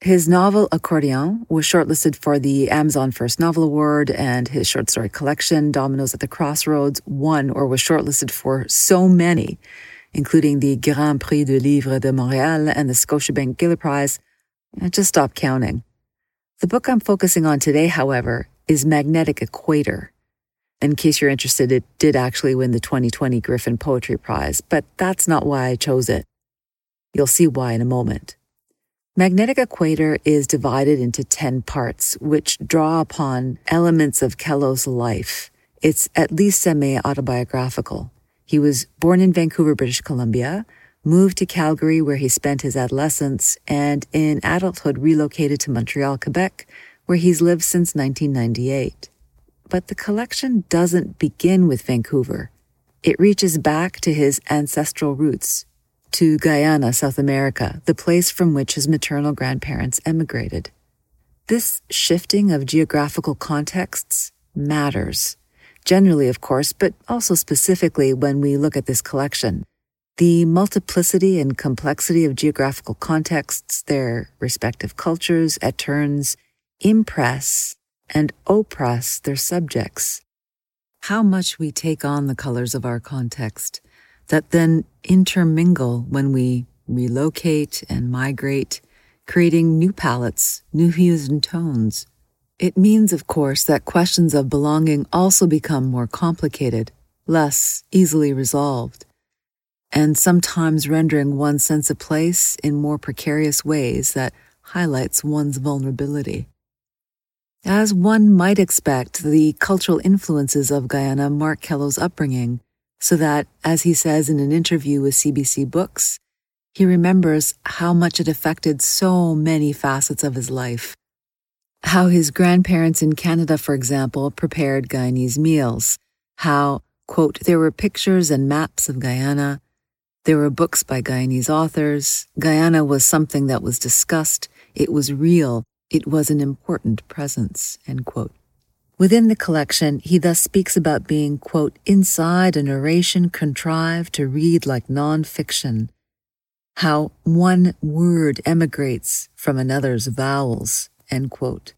His 0.02 0.28
novel 0.28 0.66
Accordion 0.72 1.46
was 1.48 1.64
shortlisted 1.64 2.16
for 2.16 2.40
the 2.40 2.70
Amazon 2.70 3.12
First 3.12 3.38
Novel 3.38 3.62
Award, 3.62 4.10
and 4.10 4.48
his 4.48 4.66
short 4.66 4.90
story 4.90 5.08
collection, 5.08 5.70
Dominoes 5.70 6.12
at 6.12 6.18
the 6.18 6.26
Crossroads, 6.26 7.00
won 7.06 7.50
or 7.50 7.68
was 7.68 7.80
shortlisted 7.80 8.32
for 8.32 8.66
so 8.66 9.08
many, 9.08 9.60
including 10.12 10.58
the 10.58 10.74
Grand 10.74 11.20
Prix 11.20 11.44
du 11.44 11.60
Livre 11.60 12.00
de 12.00 12.10
Montréal 12.10 12.72
and 12.74 12.88
the 12.88 12.94
Scotiabank 12.94 13.58
Giller 13.58 13.78
Prize. 13.78 14.18
I 14.80 14.88
just 14.88 15.10
stopped 15.10 15.36
counting. 15.36 15.84
The 16.58 16.66
book 16.66 16.88
I'm 16.88 16.98
focusing 16.98 17.46
on 17.46 17.60
today, 17.60 17.86
however, 17.86 18.48
is 18.66 18.84
Magnetic 18.84 19.40
Equator. 19.40 20.10
In 20.80 20.96
case 20.96 21.20
you're 21.20 21.30
interested, 21.30 21.70
it 21.70 21.84
did 22.00 22.16
actually 22.16 22.56
win 22.56 22.72
the 22.72 22.80
2020 22.80 23.40
Griffin 23.40 23.78
Poetry 23.78 24.18
Prize, 24.18 24.62
but 24.62 24.84
that's 24.96 25.28
not 25.28 25.46
why 25.46 25.66
I 25.66 25.76
chose 25.76 26.08
it. 26.08 26.24
You'll 27.14 27.28
see 27.28 27.46
why 27.46 27.74
in 27.74 27.80
a 27.80 27.84
moment. 27.84 28.34
Magnetic 29.14 29.58
Equator 29.58 30.16
is 30.24 30.46
divided 30.46 30.98
into 30.98 31.22
10 31.22 31.60
parts, 31.62 32.16
which 32.18 32.56
draw 32.66 33.02
upon 33.02 33.58
elements 33.66 34.22
of 34.22 34.38
Kellough's 34.38 34.86
life. 34.86 35.50
It's 35.82 36.08
at 36.16 36.32
least 36.32 36.62
semi 36.62 36.98
autobiographical. 36.98 38.10
He 38.46 38.58
was 38.58 38.86
born 39.00 39.20
in 39.20 39.30
Vancouver, 39.30 39.74
British 39.74 40.00
Columbia, 40.00 40.64
moved 41.04 41.36
to 41.38 41.44
Calgary, 41.44 42.00
where 42.00 42.16
he 42.16 42.26
spent 42.26 42.62
his 42.62 42.74
adolescence, 42.74 43.58
and 43.68 44.06
in 44.14 44.40
adulthood 44.42 44.96
relocated 44.96 45.60
to 45.60 45.70
Montreal, 45.70 46.16
Quebec, 46.16 46.66
where 47.04 47.18
he's 47.18 47.42
lived 47.42 47.64
since 47.64 47.94
1998. 47.94 49.10
But 49.68 49.88
the 49.88 49.94
collection 49.94 50.64
doesn't 50.70 51.18
begin 51.18 51.68
with 51.68 51.82
Vancouver. 51.82 52.50
It 53.02 53.20
reaches 53.20 53.58
back 53.58 54.00
to 54.00 54.14
his 54.14 54.40
ancestral 54.48 55.14
roots 55.14 55.66
to 56.12 56.38
Guyana, 56.38 56.92
South 56.92 57.18
America, 57.18 57.82
the 57.86 57.94
place 57.94 58.30
from 58.30 58.54
which 58.54 58.74
his 58.74 58.88
maternal 58.88 59.32
grandparents 59.32 60.00
emigrated. 60.04 60.70
This 61.48 61.82
shifting 61.90 62.52
of 62.52 62.66
geographical 62.66 63.34
contexts 63.34 64.30
matters. 64.54 65.36
Generally, 65.84 66.28
of 66.28 66.40
course, 66.40 66.72
but 66.72 66.94
also 67.08 67.34
specifically 67.34 68.14
when 68.14 68.40
we 68.40 68.56
look 68.56 68.76
at 68.76 68.86
this 68.86 69.02
collection. 69.02 69.64
The 70.18 70.44
multiplicity 70.44 71.40
and 71.40 71.56
complexity 71.58 72.24
of 72.24 72.36
geographical 72.36 72.94
contexts, 72.94 73.82
their 73.82 74.30
respective 74.38 74.96
cultures, 74.96 75.58
at 75.62 75.78
turns, 75.78 76.36
impress 76.80 77.76
and 78.10 78.32
oppress 78.46 79.18
their 79.18 79.36
subjects. 79.36 80.20
How 81.06 81.22
much 81.22 81.58
we 81.58 81.72
take 81.72 82.04
on 82.04 82.26
the 82.26 82.36
colors 82.36 82.74
of 82.74 82.84
our 82.84 83.00
context 83.00 83.80
that 84.32 84.50
then 84.50 84.82
intermingle 85.04 86.06
when 86.08 86.32
we 86.32 86.64
relocate 86.88 87.84
and 87.90 88.10
migrate, 88.10 88.80
creating 89.26 89.78
new 89.78 89.92
palettes, 89.92 90.62
new 90.72 90.88
hues 90.88 91.28
and 91.28 91.42
tones. 91.42 92.06
It 92.58 92.74
means, 92.74 93.12
of 93.12 93.26
course, 93.26 93.62
that 93.64 93.84
questions 93.84 94.32
of 94.32 94.48
belonging 94.48 95.04
also 95.12 95.46
become 95.46 95.84
more 95.84 96.06
complicated, 96.06 96.92
less 97.26 97.84
easily 97.92 98.32
resolved, 98.32 99.04
and 99.90 100.16
sometimes 100.16 100.88
rendering 100.88 101.36
one's 101.36 101.62
sense 101.62 101.90
of 101.90 101.98
place 101.98 102.56
in 102.64 102.74
more 102.74 102.96
precarious 102.96 103.66
ways 103.66 104.14
that 104.14 104.32
highlights 104.62 105.22
one's 105.22 105.58
vulnerability. 105.58 106.48
As 107.66 107.92
one 107.92 108.32
might 108.32 108.58
expect, 108.58 109.24
the 109.24 109.52
cultural 109.58 110.00
influences 110.02 110.70
of 110.70 110.88
Guyana 110.88 111.28
mark 111.28 111.60
Kellough's 111.60 111.98
upbringing, 111.98 112.60
so 113.02 113.16
that, 113.16 113.48
as 113.64 113.82
he 113.82 113.92
says 113.92 114.30
in 114.30 114.38
an 114.38 114.52
interview 114.52 115.00
with 115.00 115.14
CBC 115.14 115.68
Books, 115.68 116.20
he 116.72 116.84
remembers 116.84 117.54
how 117.66 117.92
much 117.92 118.20
it 118.20 118.28
affected 118.28 118.80
so 118.80 119.34
many 119.34 119.72
facets 119.72 120.22
of 120.22 120.36
his 120.36 120.50
life. 120.50 120.94
How 121.82 122.06
his 122.06 122.30
grandparents 122.30 123.02
in 123.02 123.14
Canada, 123.14 123.58
for 123.58 123.74
example, 123.74 124.30
prepared 124.30 124.88
Guyanese 124.88 125.36
meals. 125.36 125.98
How, 126.38 126.82
quote, 127.08 127.40
there 127.40 127.58
were 127.58 127.72
pictures 127.72 128.30
and 128.30 128.48
maps 128.48 128.88
of 128.88 129.00
Guyana. 129.00 129.60
There 130.24 130.38
were 130.38 130.48
books 130.48 130.84
by 130.84 131.02
Guyanese 131.02 131.50
authors. 131.50 132.28
Guyana 132.38 132.84
was 132.84 133.04
something 133.04 133.48
that 133.48 133.64
was 133.64 133.80
discussed. 133.80 134.48
It 134.76 134.92
was 134.92 135.12
real. 135.12 135.64
It 135.90 136.06
was 136.06 136.30
an 136.30 136.40
important 136.40 137.06
presence, 137.08 137.78
end 137.88 138.06
quote. 138.06 138.32
Within 139.02 139.26
the 139.26 139.34
collection, 139.34 139.98
he 139.98 140.16
thus 140.16 140.38
speaks 140.38 140.76
about 140.76 141.08
being, 141.08 141.36
quote, 141.36 141.76
inside 141.84 142.56
a 142.56 142.62
narration 142.62 143.30
contrived 143.30 144.12
to 144.12 144.28
read 144.28 144.64
like 144.64 144.86
nonfiction, 144.86 145.88
how 146.76 147.10
one 147.24 147.74
word 147.82 148.40
emigrates 148.46 149.28
from 149.34 149.58
another's 149.58 150.06
vowels, 150.06 150.88
end 151.10 151.32
quote. 151.32 151.74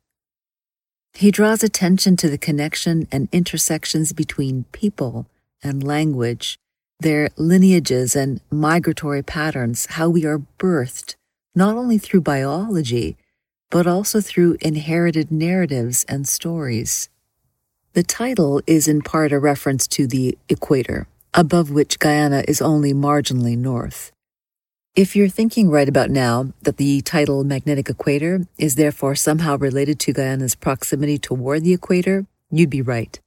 He 1.15 1.31
draws 1.31 1.65
attention 1.65 2.19
to 2.19 2.29
the 2.29 2.37
connection 2.37 3.09
and 3.11 3.31
intersections 3.33 4.13
between 4.13 4.67
people 4.73 5.27
and 5.63 5.83
language, 5.83 6.59
their 7.01 7.31
lineages 7.39 8.15
and 8.15 8.43
migratory 8.51 9.23
patterns, 9.23 9.87
how 9.87 10.11
we 10.11 10.27
are 10.27 10.43
birthed, 10.59 11.15
not 11.55 11.75
only 11.75 11.97
through 11.97 12.21
biology, 12.21 13.17
but 13.71 13.87
also 13.87 14.21
through 14.21 14.59
inherited 14.61 15.33
narratives 15.33 16.05
and 16.07 16.29
stories. 16.29 17.09
The 17.95 18.03
title 18.03 18.61
is 18.67 18.89
in 18.89 19.03
part 19.03 19.31
a 19.31 19.39
reference 19.39 19.87
to 19.87 20.09
the 20.09 20.37
equator, 20.49 21.07
above 21.33 21.71
which 21.71 22.01
Guyana 22.01 22.43
is 22.49 22.61
only 22.61 22.93
marginally 22.93 23.57
north. 23.57 24.11
If 24.97 25.15
you're 25.15 25.29
thinking 25.29 25.71
right 25.71 25.89
about 25.89 26.11
now 26.11 26.53
that 26.63 26.77
the 26.77 27.03
title 27.03 27.45
Magnetic 27.45 27.89
Equator 27.89 28.49
is 28.59 28.75
therefore 28.75 29.15
somehow 29.15 29.57
related 29.57 30.01
to 30.01 30.13
Guyana's 30.13 30.57
proximity 30.57 31.19
toward 31.19 31.63
the 31.63 31.73
equator, 31.73 32.27
you'd 32.51 32.69
be 32.69 32.83
right. 32.83 33.21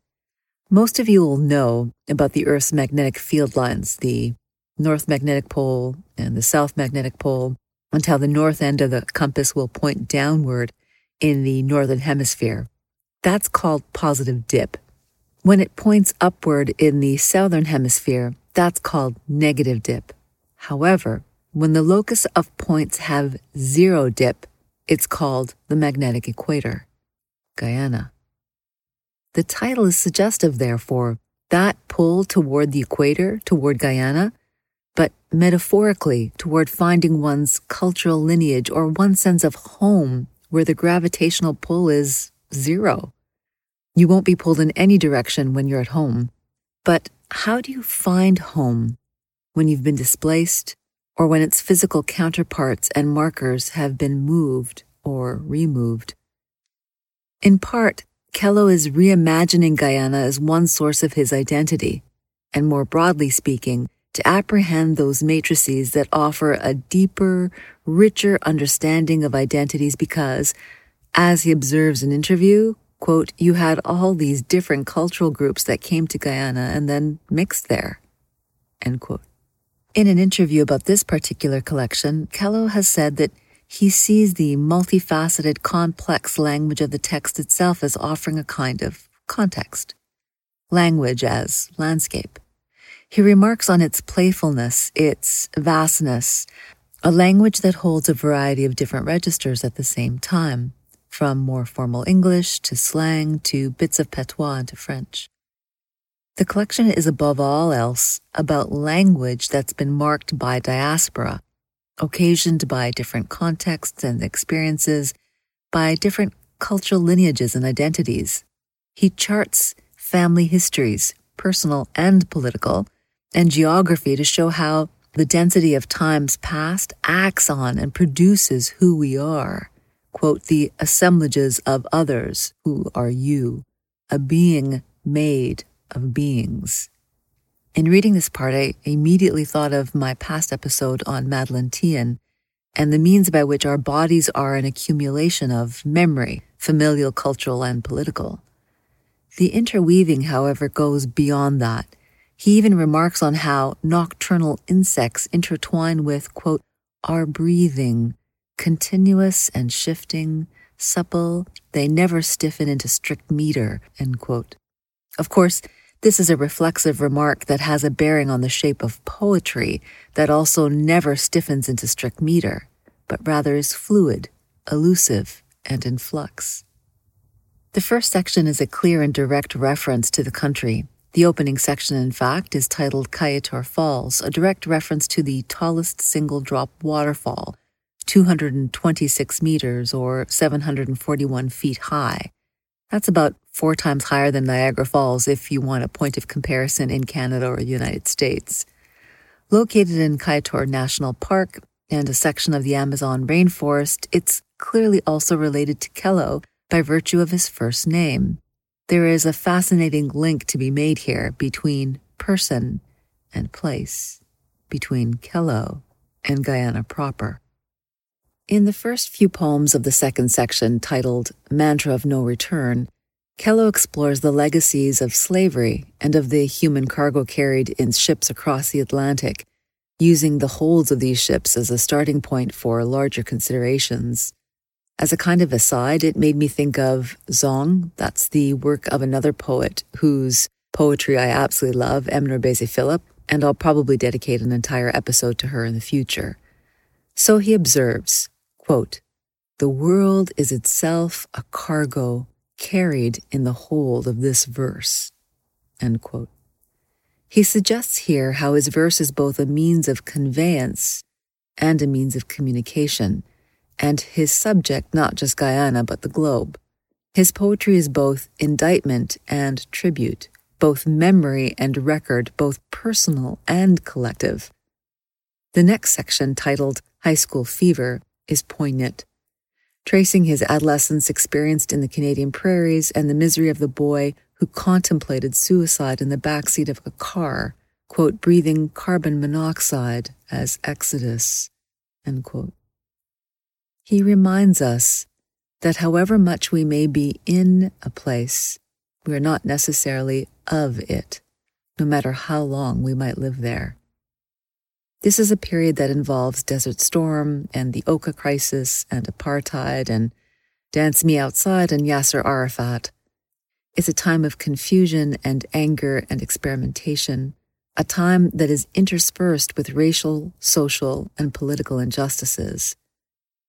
Most 0.69 0.99
of 0.99 1.07
you 1.07 1.21
will 1.21 1.37
know 1.37 1.91
about 2.09 2.33
the 2.33 2.45
Earth's 2.45 2.73
magnetic 2.73 3.17
field 3.17 3.55
lines, 3.55 3.95
the 3.95 4.33
North 4.77 5.07
Magnetic 5.07 5.47
Pole 5.47 5.95
and 6.17 6.35
the 6.35 6.41
South 6.41 6.75
Magnetic 6.75 7.19
Pole, 7.19 7.55
until 7.93 8.19
the 8.19 8.27
north 8.27 8.61
end 8.61 8.81
of 8.81 8.91
the 8.91 9.05
compass 9.13 9.55
will 9.55 9.69
point 9.69 10.09
downward 10.09 10.73
in 11.21 11.45
the 11.45 11.63
Northern 11.63 11.99
Hemisphere. 11.99 12.67
That's 13.23 13.47
called 13.47 13.83
positive 13.93 14.47
dip. 14.47 14.77
When 15.41 15.59
it 15.59 15.75
points 15.75 16.13
upward 16.21 16.73
in 16.77 16.99
the 16.99 17.17
southern 17.17 17.65
hemisphere, 17.65 18.35
that's 18.53 18.79
called 18.79 19.15
negative 19.27 19.81
dip. 19.83 20.13
However, 20.55 21.23
when 21.51 21.73
the 21.73 21.81
locus 21.81 22.25
of 22.35 22.55
points 22.57 22.97
have 22.97 23.37
zero 23.57 24.09
dip, 24.09 24.45
it's 24.87 25.07
called 25.07 25.55
the 25.67 25.75
magnetic 25.75 26.27
equator, 26.27 26.85
Guyana. 27.55 28.11
The 29.33 29.43
title 29.43 29.85
is 29.85 29.97
suggestive, 29.97 30.57
therefore, 30.57 31.17
that 31.49 31.77
pull 31.87 32.23
toward 32.23 32.71
the 32.71 32.81
equator, 32.81 33.39
toward 33.45 33.79
Guyana, 33.79 34.33
but 34.95 35.11
metaphorically 35.31 36.31
toward 36.37 36.69
finding 36.69 37.21
one's 37.21 37.59
cultural 37.67 38.21
lineage 38.21 38.69
or 38.69 38.87
one 38.87 39.15
sense 39.15 39.43
of 39.43 39.55
home 39.55 40.27
where 40.49 40.65
the 40.65 40.73
gravitational 40.73 41.53
pull 41.53 41.89
is 41.89 42.31
zero. 42.53 43.13
You 43.95 44.07
won't 44.07 44.25
be 44.25 44.35
pulled 44.35 44.59
in 44.59 44.71
any 44.71 44.97
direction 44.97 45.53
when 45.53 45.67
you're 45.67 45.81
at 45.81 45.87
home. 45.87 46.29
But 46.83 47.09
how 47.31 47.61
do 47.61 47.71
you 47.71 47.83
find 47.83 48.39
home 48.39 48.97
when 49.53 49.67
you've 49.67 49.83
been 49.83 49.95
displaced 49.95 50.75
or 51.15 51.27
when 51.27 51.41
its 51.41 51.61
physical 51.61 52.03
counterparts 52.03 52.89
and 52.91 53.09
markers 53.09 53.69
have 53.69 53.97
been 53.97 54.19
moved 54.19 54.83
or 55.03 55.35
removed? 55.35 56.13
In 57.41 57.59
part, 57.59 58.03
Kellough 58.33 58.67
is 58.67 58.89
reimagining 58.89 59.75
Guyana 59.75 60.17
as 60.17 60.39
one 60.39 60.67
source 60.67 61.01
of 61.01 61.13
his 61.13 61.33
identity, 61.33 62.03
and 62.53 62.67
more 62.67 62.85
broadly 62.85 63.29
speaking, 63.29 63.89
to 64.13 64.27
apprehend 64.27 64.97
those 64.97 65.23
matrices 65.23 65.91
that 65.91 66.07
offer 66.11 66.53
a 66.53 66.73
deeper, 66.73 67.51
richer 67.85 68.37
understanding 68.43 69.23
of 69.23 69.35
identities 69.35 69.95
because, 69.95 70.53
as 71.17 71.41
he 71.41 71.51
observes 71.51 72.03
in 72.03 72.11
an 72.11 72.15
interview, 72.15 72.75
quote, 72.99 73.33
you 73.37 73.55
had 73.55 73.81
all 73.83 74.13
these 74.13 74.43
different 74.43 74.85
cultural 74.85 75.31
groups 75.31 75.63
that 75.63 75.81
came 75.81 76.07
to 76.07 76.19
Guyana 76.19 76.71
and 76.73 76.87
then 76.87 77.17
mixed 77.29 77.67
there, 77.67 77.99
end 78.83 79.01
quote. 79.01 79.21
In 79.95 80.05
an 80.05 80.19
interview 80.19 80.61
about 80.61 80.85
this 80.85 81.01
particular 81.01 81.59
collection, 81.59 82.27
Kellough 82.27 82.67
has 82.67 82.87
said 82.87 83.17
that 83.17 83.31
he 83.67 83.89
sees 83.89 84.35
the 84.35 84.55
multifaceted, 84.55 85.63
complex 85.63 86.37
language 86.37 86.81
of 86.81 86.91
the 86.91 86.99
text 86.99 87.39
itself 87.39 87.83
as 87.83 87.97
offering 87.97 88.37
a 88.37 88.43
kind 88.43 88.83
of 88.83 89.09
context. 89.25 89.95
Language 90.69 91.23
as 91.23 91.71
landscape. 91.77 92.39
He 93.09 93.21
remarks 93.21 93.69
on 93.69 93.81
its 93.81 94.01
playfulness, 94.01 94.91
its 94.93 95.49
vastness, 95.57 96.45
a 97.03 97.11
language 97.11 97.61
that 97.61 97.75
holds 97.75 98.07
a 98.07 98.13
variety 98.13 98.65
of 98.65 98.75
different 98.75 99.05
registers 99.05 99.63
at 99.63 99.75
the 99.75 99.83
same 99.83 100.19
time, 100.19 100.73
from 101.17 101.39
more 101.39 101.65
formal 101.65 102.03
English 102.05 102.59
to 102.59 102.75
slang 102.75 103.39
to 103.39 103.71
bits 103.71 103.99
of 103.99 104.11
patois 104.11 104.57
into 104.59 104.75
French. 104.75 105.31
The 106.35 106.45
collection 106.45 106.91
is 106.91 107.07
above 107.07 107.39
all 107.39 107.73
else 107.73 108.21
about 108.35 108.71
language 108.71 109.49
that's 109.49 109.73
been 109.73 109.91
marked 109.91 110.37
by 110.37 110.59
diaspora, 110.59 111.41
occasioned 111.99 112.67
by 112.67 112.91
different 112.91 113.29
contexts 113.29 114.03
and 114.03 114.21
experiences, 114.21 115.15
by 115.71 115.95
different 115.95 116.33
cultural 116.59 117.01
lineages 117.01 117.55
and 117.55 117.65
identities. 117.65 118.45
He 118.95 119.09
charts 119.09 119.73
family 119.95 120.45
histories, 120.45 121.15
personal 121.35 121.87
and 121.95 122.29
political, 122.29 122.85
and 123.33 123.49
geography 123.49 124.15
to 124.15 124.23
show 124.23 124.49
how 124.49 124.89
the 125.13 125.25
density 125.25 125.73
of 125.73 125.89
times 125.89 126.37
past 126.37 126.93
acts 127.03 127.49
on 127.49 127.79
and 127.79 127.91
produces 127.91 128.69
who 128.77 128.95
we 128.95 129.17
are. 129.17 129.71
Quote, 130.17 130.45
the 130.45 130.71
assemblages 130.79 131.59
of 131.59 131.85
others 131.91 132.53
who 132.65 132.89
are 132.95 133.09
you, 133.09 133.63
a 134.09 134.17
being 134.17 134.81
made 135.05 135.63
of 135.91 136.11
beings. 136.11 136.89
In 137.75 137.85
reading 137.85 138.13
this 138.13 138.27
part, 138.27 138.55
I 138.55 138.73
immediately 138.83 139.45
thought 139.45 139.73
of 139.73 139.93
my 139.93 140.15
past 140.15 140.51
episode 140.51 141.03
on 141.05 141.29
Madeleine 141.29 141.69
Thien 141.69 142.17
and 142.75 142.91
the 142.91 142.97
means 142.97 143.29
by 143.29 143.43
which 143.43 143.63
our 143.63 143.77
bodies 143.77 144.27
are 144.29 144.55
an 144.55 144.65
accumulation 144.65 145.51
of 145.51 145.85
memory, 145.85 146.41
familial, 146.57 147.11
cultural, 147.11 147.63
and 147.63 147.83
political. 147.83 148.41
The 149.37 149.49
interweaving, 149.49 150.23
however, 150.23 150.67
goes 150.67 151.05
beyond 151.05 151.61
that 151.61 151.95
he 152.37 152.55
even 152.55 152.75
remarks 152.75 153.23
on 153.23 153.33
how 153.33 153.77
nocturnal 153.81 154.59
insects 154.67 155.25
intertwine 155.27 156.03
with, 156.03 156.35
quote, 156.35 156.61
our 157.03 157.25
breathing, 157.25 158.13
continuous 158.57 159.49
and 159.49 159.71
shifting, 159.71 160.47
supple, 160.77 161.47
they 161.71 161.87
never 161.87 162.21
stiffen 162.21 162.67
into 162.67 162.87
strict 162.87 163.31
meter. 163.31 163.81
Of 165.19 165.29
course, 165.29 165.61
this 166.01 166.19
is 166.19 166.29
a 166.29 166.37
reflexive 166.37 167.01
remark 167.01 167.45
that 167.45 167.59
has 167.61 167.83
a 167.83 167.89
bearing 167.89 168.29
on 168.29 168.41
the 168.41 168.49
shape 168.49 168.83
of 168.83 169.03
poetry 169.05 169.81
that 170.13 170.29
also 170.29 170.67
never 170.67 171.15
stiffens 171.15 171.67
into 171.67 171.87
strict 171.87 172.21
meter, 172.21 172.67
but 173.07 173.25
rather 173.25 173.55
is 173.55 173.73
fluid, 173.73 174.29
elusive, 174.71 175.41
and 175.65 175.85
in 175.85 175.97
flux. 175.97 176.63
The 177.73 177.81
first 177.81 178.11
section 178.11 178.47
is 178.47 178.61
a 178.61 178.67
clear 178.67 179.01
and 179.01 179.13
direct 179.13 179.55
reference 179.55 180.11
to 180.11 180.23
the 180.23 180.31
country, 180.31 180.85
the 181.13 181.25
opening 181.25 181.57
section, 181.57 181.97
in 181.97 182.11
fact, 182.11 182.53
is 182.53 182.67
titled 182.67 183.11
Kaieteur 183.11 183.65
Falls, 183.65 184.21
a 184.21 184.29
direct 184.29 184.67
reference 184.67 185.07
to 185.07 185.23
the 185.23 185.41
tallest 185.43 185.99
single 185.99 186.41
drop 186.41 186.69
waterfall, 186.83 187.55
226 188.07 189.41
meters 189.41 189.93
or 189.93 190.25
741 190.29 191.49
feet 191.49 191.77
high. 191.77 192.31
That's 192.89 193.07
about 193.07 193.35
four 193.51 193.75
times 193.75 194.05
higher 194.05 194.31
than 194.31 194.45
Niagara 194.45 194.85
Falls 194.85 195.27
if 195.27 195.51
you 195.51 195.59
want 195.59 195.83
a 195.83 195.89
point 195.89 196.17
of 196.17 196.27
comparison 196.27 196.89
in 196.89 197.03
Canada 197.03 197.47
or 197.47 197.57
the 197.57 197.65
United 197.65 198.07
States. 198.07 198.65
Located 199.49 199.97
in 199.97 200.17
Kaieteur 200.17 200.67
National 200.67 201.13
Park 201.13 201.59
and 201.89 202.07
a 202.09 202.13
section 202.13 202.53
of 202.53 202.63
the 202.63 202.75
Amazon 202.75 203.27
rainforest, 203.27 204.07
it's 204.11 204.41
clearly 204.57 205.01
also 205.05 205.35
related 205.35 205.79
to 205.81 205.89
Kellough 205.91 206.41
by 206.69 206.81
virtue 206.81 207.21
of 207.21 207.31
his 207.31 207.47
first 207.47 207.87
name. 207.87 208.39
There 208.87 209.05
is 209.05 209.25
a 209.25 209.33
fascinating 209.33 210.09
link 210.09 210.45
to 210.45 210.57
be 210.57 210.71
made 210.71 210.99
here 210.99 211.33
between 211.37 211.99
person 212.17 212.79
and 213.33 213.51
place, 213.51 214.21
between 214.69 215.15
Kellough 215.15 215.81
and 216.23 216.43
Guyana 216.43 216.83
proper. 216.83 217.41
In 218.47 218.63
the 218.63 218.71
first 218.71 219.09
few 219.09 219.27
poems 219.27 219.75
of 219.75 219.83
the 219.83 219.91
second 219.91 220.29
section, 220.29 220.79
titled 220.79 221.31
Mantra 221.51 221.93
of 221.93 222.05
No 222.05 222.21
Return, 222.21 222.87
Kellough 223.37 223.67
explores 223.67 224.21
the 224.21 224.31
legacies 224.31 225.01
of 225.01 225.13
slavery 225.13 225.83
and 225.99 226.15
of 226.15 226.29
the 226.29 226.45
human 226.45 226.87
cargo 226.87 227.25
carried 227.25 227.71
in 227.71 227.91
ships 227.91 228.29
across 228.29 228.69
the 228.69 228.79
Atlantic, 228.79 229.43
using 229.99 230.37
the 230.37 230.47
holds 230.47 230.93
of 230.93 231.01
these 231.01 231.19
ships 231.19 231.57
as 231.57 231.69
a 231.69 231.77
starting 231.77 232.21
point 232.21 232.55
for 232.55 232.85
larger 232.85 233.21
considerations. 233.21 234.31
As 234.97 235.11
a 235.11 235.17
kind 235.17 235.41
of 235.41 235.51
aside, 235.51 236.05
it 236.05 236.15
made 236.15 236.37
me 236.37 236.47
think 236.47 236.79
of 236.79 237.17
Zong. 237.29 237.91
That's 237.97 238.29
the 238.29 238.53
work 238.53 238.87
of 238.87 239.01
another 239.01 239.33
poet 239.33 239.83
whose 239.97 240.47
poetry 240.71 241.17
I 241.17 241.27
absolutely 241.27 241.79
love, 241.79 242.07
M. 242.07 242.25
NourbeSe 242.25 242.69
Philip, 242.69 243.01
and 243.27 243.43
I'll 243.43 243.53
probably 243.53 243.97
dedicate 243.97 244.39
an 244.39 244.53
entire 244.53 244.89
episode 244.95 245.37
to 245.39 245.47
her 245.47 245.65
in 245.65 245.73
the 245.73 245.81
future. 245.81 246.37
So 247.13 247.39
he 247.39 247.53
observes, 247.53 248.29
quote, 248.67 248.99
The 249.59 249.69
world 249.69 250.31
is 250.35 250.51
itself 250.51 251.25
a 251.33 251.43
cargo 251.51 252.27
carried 252.57 253.19
in 253.31 253.45
the 253.45 253.53
hold 253.53 254.07
of 254.07 254.19
this 254.19 254.43
verse. 254.43 255.09
He 257.29 257.43
suggests 257.43 257.97
here 258.09 258.33
how 258.33 258.55
his 258.55 258.67
verse 258.67 258.99
is 258.99 259.11
both 259.11 259.39
a 259.39 259.45
means 259.45 259.87
of 259.87 260.03
conveyance 260.03 261.01
and 261.57 261.81
a 261.81 261.87
means 261.87 262.15
of 262.17 262.27
communication 262.27 263.23
and 263.79 264.01
his 264.01 264.33
subject 264.33 264.93
not 264.93 265.15
just 265.15 265.37
Guyana, 265.37 265.85
but 265.85 266.01
the 266.01 266.09
globe. 266.09 266.59
His 267.13 267.31
poetry 267.31 267.77
is 267.77 267.87
both 267.87 268.27
indictment 268.37 269.15
and 269.29 269.71
tribute, 269.71 270.27
both 270.59 270.85
memory 270.85 271.53
and 271.57 271.85
record, 271.85 272.31
both 272.35 272.59
personal 272.69 273.39
and 273.47 273.85
collective. 273.85 274.51
The 275.53 275.63
next 275.63 275.93
section, 275.93 276.35
titled 276.35 276.81
High 277.03 277.15
School 277.15 277.45
Fever, 277.45 278.01
is 278.27 278.41
poignant, 278.43 279.05
tracing 279.85 280.25
his 280.25 280.43
adolescence 280.43 281.09
experienced 281.09 281.71
in 281.71 281.81
the 281.81 281.87
Canadian 281.87 282.31
prairies 282.31 282.91
and 282.91 283.09
the 283.09 283.15
misery 283.15 283.49
of 283.49 283.59
the 283.59 283.67
boy 283.67 284.13
who 284.35 284.47
contemplated 284.47 285.35
suicide 285.35 286.01
in 286.01 286.09
the 286.09 286.17
backseat 286.17 286.69
of 286.69 286.81
a 286.85 286.91
car, 286.91 287.55
quote, 287.87 288.21
breathing 288.21 288.69
carbon 288.69 289.19
monoxide 289.19 290.11
as 290.29 290.59
exodus, 290.63 291.49
end 292.05 292.23
quote. 292.23 292.53
He 293.83 294.03
reminds 294.03 294.61
us 294.61 295.05
that 295.61 295.77
however 295.77 296.17
much 296.17 296.51
we 296.51 296.63
may 296.63 296.87
be 296.87 297.19
in 297.25 297.71
a 297.81 297.89
place, 297.89 298.59
we 299.05 299.15
are 299.15 299.19
not 299.19 299.45
necessarily 299.45 300.27
of 300.47 300.79
it, 300.89 301.21
no 301.79 301.85
matter 301.85 302.11
how 302.11 302.41
long 302.41 302.83
we 302.83 302.93
might 302.93 303.17
live 303.17 303.37
there. 303.37 303.77
This 305.07 305.19
is 305.19 305.31
a 305.31 305.37
period 305.37 305.77
that 305.77 305.89
involves 305.89 306.43
Desert 306.43 306.81
Storm 306.81 307.47
and 307.53 307.71
the 307.71 307.81
Oka 307.87 308.11
crisis 308.11 308.85
and 308.91 309.07
apartheid 309.07 309.89
and 309.89 310.11
Dance 310.73 311.05
Me 311.05 311.17
Outside 311.17 311.71
and 311.71 311.83
Yasser 311.83 312.25
Arafat. 312.25 312.91
It's 313.77 313.87
a 313.87 313.93
time 313.93 314.25
of 314.25 314.37
confusion 314.37 315.15
and 315.23 315.45
anger 315.53 316.05
and 316.09 316.21
experimentation, 316.21 317.35
a 317.77 317.85
time 317.85 318.31
that 318.31 318.49
is 318.49 318.67
interspersed 318.75 319.55
with 319.55 319.69
racial, 319.69 320.33
social, 320.39 321.09
and 321.17 321.33
political 321.33 321.79
injustices 321.79 322.75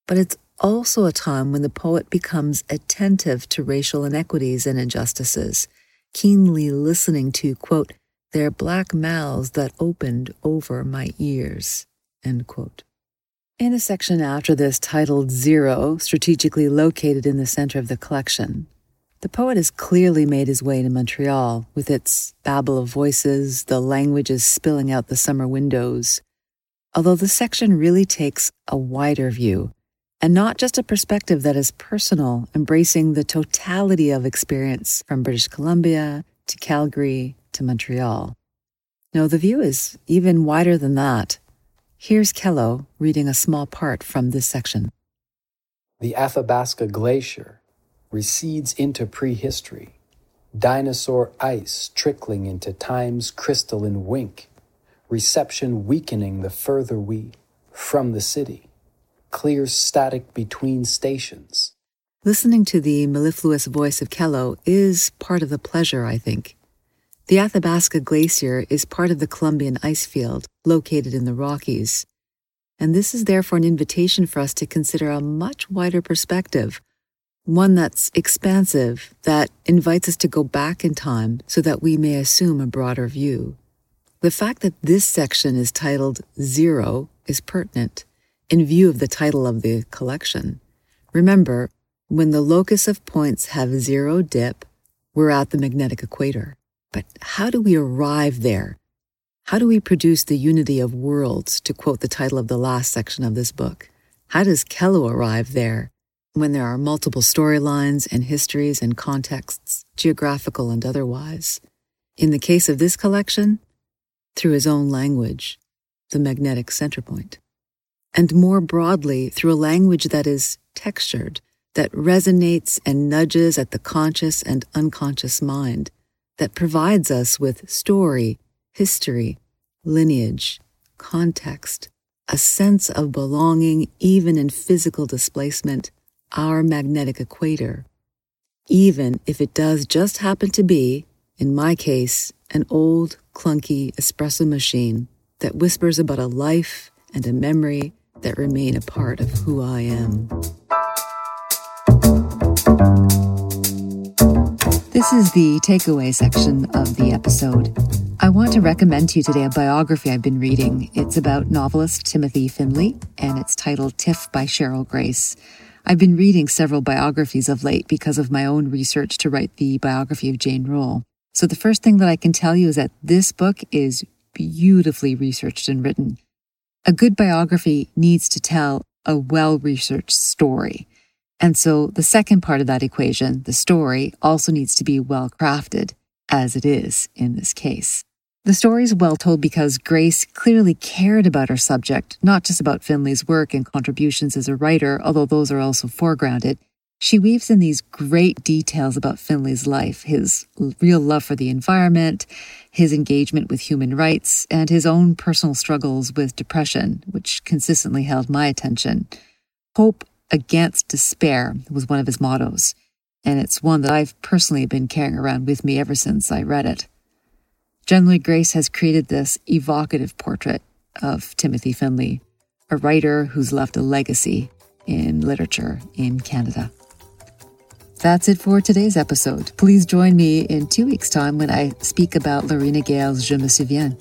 but 0.06 0.16
it's 0.16 0.36
also 0.60 1.06
a 1.06 1.12
time 1.12 1.50
when 1.50 1.62
the 1.62 1.68
poet 1.68 2.08
becomes 2.08 2.62
attentive 2.70 3.48
to 3.50 3.64
racial 3.64 4.04
inequities 4.04 4.66
and 4.66 4.78
injustices, 4.78 5.68
keenly 6.14 6.70
listening 6.70 7.30
to, 7.30 7.54
quote, 7.56 7.92
their 8.32 8.50
black 8.50 8.92
mouths 8.92 9.52
that 9.52 9.72
opened 9.80 10.34
over 10.42 10.84
my 10.84 11.10
ears. 11.18 11.86
In 13.58 13.72
a 13.72 13.80
section 13.80 14.20
after 14.20 14.54
this 14.54 14.78
titled 14.78 15.30
Zero, 15.30 15.96
strategically 15.96 16.68
located 16.68 17.26
in 17.26 17.38
the 17.38 17.46
center 17.46 17.78
of 17.78 17.88
the 17.88 17.96
collection, 17.96 18.66
the 19.20 19.28
poet 19.28 19.56
has 19.56 19.70
clearly 19.70 20.26
made 20.26 20.46
his 20.46 20.62
way 20.62 20.82
to 20.82 20.90
Montreal 20.90 21.66
with 21.74 21.90
its 21.90 22.34
babble 22.44 22.78
of 22.78 22.88
voices, 22.88 23.64
the 23.64 23.80
languages 23.80 24.44
spilling 24.44 24.92
out 24.92 25.08
the 25.08 25.16
summer 25.16 25.48
windows. 25.48 26.22
Although 26.94 27.16
the 27.16 27.28
section 27.28 27.76
really 27.76 28.04
takes 28.04 28.52
a 28.68 28.76
wider 28.76 29.30
view, 29.30 29.72
and 30.20 30.34
not 30.34 30.58
just 30.58 30.78
a 30.78 30.82
perspective 30.82 31.42
that 31.42 31.56
is 31.56 31.70
personal, 31.72 32.48
embracing 32.54 33.14
the 33.14 33.24
totality 33.24 34.10
of 34.10 34.24
experience 34.24 35.02
from 35.06 35.22
British 35.22 35.48
Columbia 35.48 36.24
to 36.46 36.56
Calgary 36.58 37.34
to 37.58 37.64
Montreal. 37.64 38.34
No, 39.12 39.28
the 39.28 39.38
view 39.38 39.60
is 39.60 39.98
even 40.06 40.44
wider 40.44 40.78
than 40.78 40.94
that. 40.94 41.38
Here's 41.96 42.32
Kellough 42.32 42.86
reading 42.98 43.28
a 43.28 43.34
small 43.34 43.66
part 43.66 44.02
from 44.02 44.30
this 44.30 44.46
section. 44.46 44.90
The 46.00 46.14
Athabasca 46.14 46.86
Glacier 46.86 47.60
recedes 48.10 48.72
into 48.74 49.04
prehistory, 49.04 49.96
dinosaur 50.56 51.32
ice 51.40 51.90
trickling 51.94 52.46
into 52.46 52.72
time's 52.72 53.30
crystalline 53.30 54.06
wink, 54.06 54.48
reception 55.08 55.86
weakening 55.86 56.42
the 56.42 56.50
further 56.50 56.98
we 56.98 57.32
from 57.72 58.12
the 58.12 58.20
city 58.20 58.68
clear 59.30 59.66
static 59.66 60.34
between 60.34 60.84
stations. 60.84 61.72
Listening 62.24 62.64
to 62.64 62.80
the 62.80 63.06
mellifluous 63.06 63.66
voice 63.66 64.02
of 64.02 64.10
Kellough 64.10 64.56
is 64.64 65.10
part 65.18 65.42
of 65.42 65.50
the 65.50 65.58
pleasure, 65.58 66.04
I 66.04 66.18
think. 66.18 66.56
The 67.28 67.40
Athabasca 67.40 68.00
Glacier 68.00 68.64
is 68.70 68.86
part 68.86 69.10
of 69.10 69.18
the 69.18 69.26
Columbian 69.26 69.76
ice 69.82 70.06
field 70.06 70.46
located 70.64 71.12
in 71.12 71.26
the 71.26 71.34
Rockies, 71.34 72.06
and 72.78 72.94
this 72.94 73.14
is 73.14 73.26
therefore 73.26 73.58
an 73.58 73.64
invitation 73.64 74.24
for 74.24 74.40
us 74.40 74.54
to 74.54 74.66
consider 74.66 75.10
a 75.10 75.20
much 75.20 75.68
wider 75.68 76.00
perspective, 76.00 76.80
one 77.44 77.74
that's 77.74 78.10
expansive, 78.14 79.14
that 79.24 79.50
invites 79.66 80.08
us 80.08 80.16
to 80.16 80.26
go 80.26 80.42
back 80.42 80.86
in 80.86 80.94
time 80.94 81.40
so 81.46 81.60
that 81.60 81.82
we 81.82 81.98
may 81.98 82.14
assume 82.14 82.62
a 82.62 82.66
broader 82.66 83.06
view. 83.08 83.58
The 84.22 84.30
fact 84.30 84.62
that 84.62 84.80
this 84.80 85.04
section 85.04 85.54
is 85.54 85.70
titled 85.70 86.20
Zero 86.40 87.10
is 87.26 87.42
pertinent 87.42 88.06
in 88.48 88.64
view 88.64 88.88
of 88.88 89.00
the 89.00 89.08
title 89.08 89.46
of 89.46 89.60
the 89.60 89.84
collection. 89.90 90.60
Remember, 91.12 91.68
when 92.08 92.30
the 92.30 92.40
locus 92.40 92.88
of 92.88 93.04
points 93.04 93.48
have 93.48 93.68
zero 93.68 94.22
dip, 94.22 94.64
we're 95.12 95.28
at 95.28 95.50
the 95.50 95.58
magnetic 95.58 96.02
equator. 96.02 96.54
But 96.92 97.04
how 97.20 97.50
do 97.50 97.60
we 97.60 97.76
arrive 97.76 98.42
there? 98.42 98.78
How 99.46 99.58
do 99.58 99.66
we 99.66 99.80
produce 99.80 100.24
the 100.24 100.36
unity 100.36 100.80
of 100.80 100.94
worlds, 100.94 101.60
to 101.62 101.74
quote 101.74 102.00
the 102.00 102.08
title 102.08 102.38
of 102.38 102.48
the 102.48 102.58
last 102.58 102.92
section 102.92 103.24
of 103.24 103.34
this 103.34 103.52
book? 103.52 103.90
How 104.28 104.44
does 104.44 104.64
Kellough 104.64 105.08
arrive 105.08 105.52
there 105.52 105.90
when 106.34 106.52
there 106.52 106.66
are 106.66 106.78
multiple 106.78 107.22
storylines 107.22 108.06
and 108.12 108.24
histories 108.24 108.82
and 108.82 108.96
contexts, 108.96 109.84
geographical 109.96 110.70
and 110.70 110.84
otherwise? 110.84 111.60
In 112.16 112.30
the 112.30 112.38
case 112.38 112.68
of 112.68 112.78
this 112.78 112.96
collection, 112.96 113.58
through 114.36 114.52
his 114.52 114.66
own 114.66 114.90
language, 114.90 115.58
the 116.10 116.18
magnetic 116.18 116.70
center 116.70 117.00
point 117.00 117.38
and 118.14 118.34
more 118.34 118.60
broadly 118.60 119.28
through 119.28 119.52
a 119.52 119.54
language 119.54 120.04
that 120.04 120.26
is 120.26 120.58
textured, 120.74 121.40
that 121.74 121.92
resonates 121.92 122.80
and 122.84 123.08
nudges 123.08 123.58
at 123.58 123.70
the 123.70 123.78
conscious 123.78 124.42
and 124.42 124.64
unconscious 124.74 125.40
mind, 125.40 125.90
that 126.38 126.54
provides 126.54 127.10
us 127.10 127.38
with 127.38 127.68
story, 127.68 128.38
history, 128.72 129.38
lineage, 129.84 130.60
context, 130.96 131.88
a 132.28 132.38
sense 132.38 132.90
of 132.90 133.12
belonging 133.12 133.88
even 133.98 134.36
in 134.36 134.48
physical 134.48 135.06
displacement, 135.06 135.90
our 136.32 136.62
magnetic 136.62 137.20
equator, 137.20 137.84
even 138.68 139.20
if 139.26 139.40
it 139.40 139.54
does 139.54 139.86
just 139.86 140.18
happen 140.18 140.50
to 140.50 140.62
be, 140.62 141.06
in 141.38 141.54
my 141.54 141.74
case, 141.74 142.32
an 142.50 142.64
old, 142.68 143.16
clunky 143.34 143.94
espresso 143.94 144.46
machine 144.46 145.08
that 145.38 145.54
whispers 145.54 145.98
about 145.98 146.18
a 146.18 146.26
life 146.26 146.90
and 147.14 147.26
a 147.26 147.32
memory 147.32 147.92
that 148.20 148.36
remain 148.36 148.76
a 148.76 148.80
part 148.80 149.20
of 149.20 149.30
who 149.30 149.62
I 149.62 149.82
am. 149.82 150.28
This 154.98 155.12
is 155.12 155.30
the 155.30 155.60
takeaway 155.60 156.12
section 156.12 156.64
of 156.74 156.96
the 156.96 157.12
episode. 157.12 157.72
I 158.18 158.30
want 158.30 158.52
to 158.54 158.60
recommend 158.60 159.10
to 159.10 159.20
you 159.20 159.22
today 159.22 159.44
a 159.44 159.48
biography 159.48 160.10
I've 160.10 160.22
been 160.22 160.40
reading. 160.40 160.90
It's 160.92 161.16
about 161.16 161.52
novelist 161.52 162.04
Timothy 162.04 162.48
Findley, 162.48 162.96
and 163.16 163.38
it's 163.38 163.54
titled 163.54 163.96
Tiff 163.96 164.26
by 164.32 164.44
Sherrill 164.44 164.82
Grace. 164.82 165.36
I've 165.86 165.98
been 165.98 166.16
reading 166.16 166.48
several 166.48 166.80
biographies 166.80 167.48
of 167.48 167.62
late 167.62 167.86
because 167.86 168.18
of 168.18 168.32
my 168.32 168.44
own 168.44 168.72
research 168.72 169.18
to 169.18 169.30
write 169.30 169.56
the 169.56 169.78
biography 169.78 170.30
of 170.30 170.38
Jane 170.38 170.64
Rule. 170.64 171.04
So 171.32 171.46
the 171.46 171.54
first 171.54 171.84
thing 171.84 171.98
that 171.98 172.08
I 172.08 172.16
can 172.16 172.32
tell 172.32 172.56
you 172.56 172.66
is 172.66 172.74
that 172.74 172.90
this 173.00 173.30
book 173.30 173.60
is 173.70 174.04
beautifully 174.34 175.14
researched 175.14 175.68
and 175.68 175.84
written. 175.84 176.18
A 176.84 176.92
good 176.92 177.14
biography 177.14 177.88
needs 177.94 178.28
to 178.30 178.40
tell 178.40 178.82
a 179.06 179.16
well 179.16 179.60
researched 179.60 180.10
story. 180.10 180.87
And 181.40 181.56
so 181.56 181.88
the 181.88 182.02
second 182.02 182.40
part 182.40 182.60
of 182.60 182.66
that 182.66 182.82
equation, 182.82 183.42
the 183.44 183.52
story, 183.52 184.12
also 184.20 184.52
needs 184.52 184.74
to 184.76 184.84
be 184.84 184.98
well 184.98 185.30
crafted, 185.30 185.92
as 186.28 186.56
it 186.56 186.64
is 186.64 187.08
in 187.14 187.36
this 187.36 187.54
case. 187.54 188.04
The 188.44 188.54
story 188.54 188.84
is 188.84 188.94
well 188.94 189.16
told 189.16 189.40
because 189.40 189.78
Grace 189.78 190.24
clearly 190.24 190.74
cared 190.74 191.26
about 191.26 191.48
her 191.48 191.56
subject, 191.56 192.18
not 192.22 192.44
just 192.44 192.60
about 192.60 192.82
Findley's 192.82 193.28
work 193.28 193.52
and 193.52 193.66
contributions 193.66 194.36
as 194.36 194.48
a 194.48 194.56
writer, 194.56 195.00
although 195.04 195.26
those 195.26 195.50
are 195.50 195.60
also 195.60 195.86
foregrounded, 195.86 196.56
she 197.00 197.18
weaves 197.18 197.48
in 197.48 197.60
these 197.60 197.80
great 197.80 198.42
details 198.42 198.96
about 198.96 199.20
Findley's 199.20 199.68
life, 199.68 200.02
his 200.02 200.46
real 200.80 200.98
love 200.98 201.22
for 201.22 201.36
the 201.36 201.48
environment, 201.48 202.26
his 202.70 202.92
engagement 202.92 203.48
with 203.48 203.60
human 203.60 203.96
rights, 203.96 204.46
and 204.50 204.68
his 204.68 204.84
own 204.84 205.14
personal 205.14 205.54
struggles 205.54 206.12
with 206.12 206.34
depression, 206.34 207.04
which 207.08 207.44
consistently 207.44 208.02
held 208.02 208.28
my 208.28 208.46
attention. 208.46 209.06
Hope 209.76 210.04
against 210.30 210.88
despair 210.88 211.54
was 211.70 211.88
one 211.88 211.98
of 211.98 212.06
his 212.06 212.20
mottos, 212.20 212.74
and 213.24 213.38
it's 213.40 213.62
one 213.62 213.82
that 213.82 213.92
I've 213.92 214.20
personally 214.22 214.66
been 214.66 214.88
carrying 214.88 215.16
around 215.18 215.46
with 215.46 215.64
me 215.64 215.78
ever 215.78 215.94
since 215.94 216.30
I 216.30 216.42
read 216.42 216.66
it. 216.66 216.86
Generally, 217.86 218.18
Grace 218.18 218.52
has 218.52 218.68
created 218.68 219.08
this 219.08 219.38
evocative 219.46 220.16
portrait 220.18 220.62
of 221.02 221.34
Timothy 221.36 221.72
Findley, 221.72 222.20
a 222.70 222.76
writer 222.76 223.24
who's 223.24 223.52
left 223.52 223.76
a 223.76 223.82
legacy 223.82 224.50
in 224.86 225.20
literature 225.22 225.80
in 225.94 226.20
Canada. 226.20 226.70
That's 228.00 228.28
it 228.28 228.38
for 228.38 228.60
today's 228.60 228.96
episode. 228.96 229.50
Please 229.56 229.84
join 229.84 230.14
me 230.14 230.42
in 230.42 230.68
two 230.68 230.86
weeks' 230.86 231.10
time 231.10 231.36
when 231.38 231.50
I 231.50 231.72
speak 231.80 232.14
about 232.14 232.44
Lorena 232.44 232.80
Gale's 232.80 233.26
Je 233.26 233.36
me 233.36 233.48
souviens. 233.48 233.98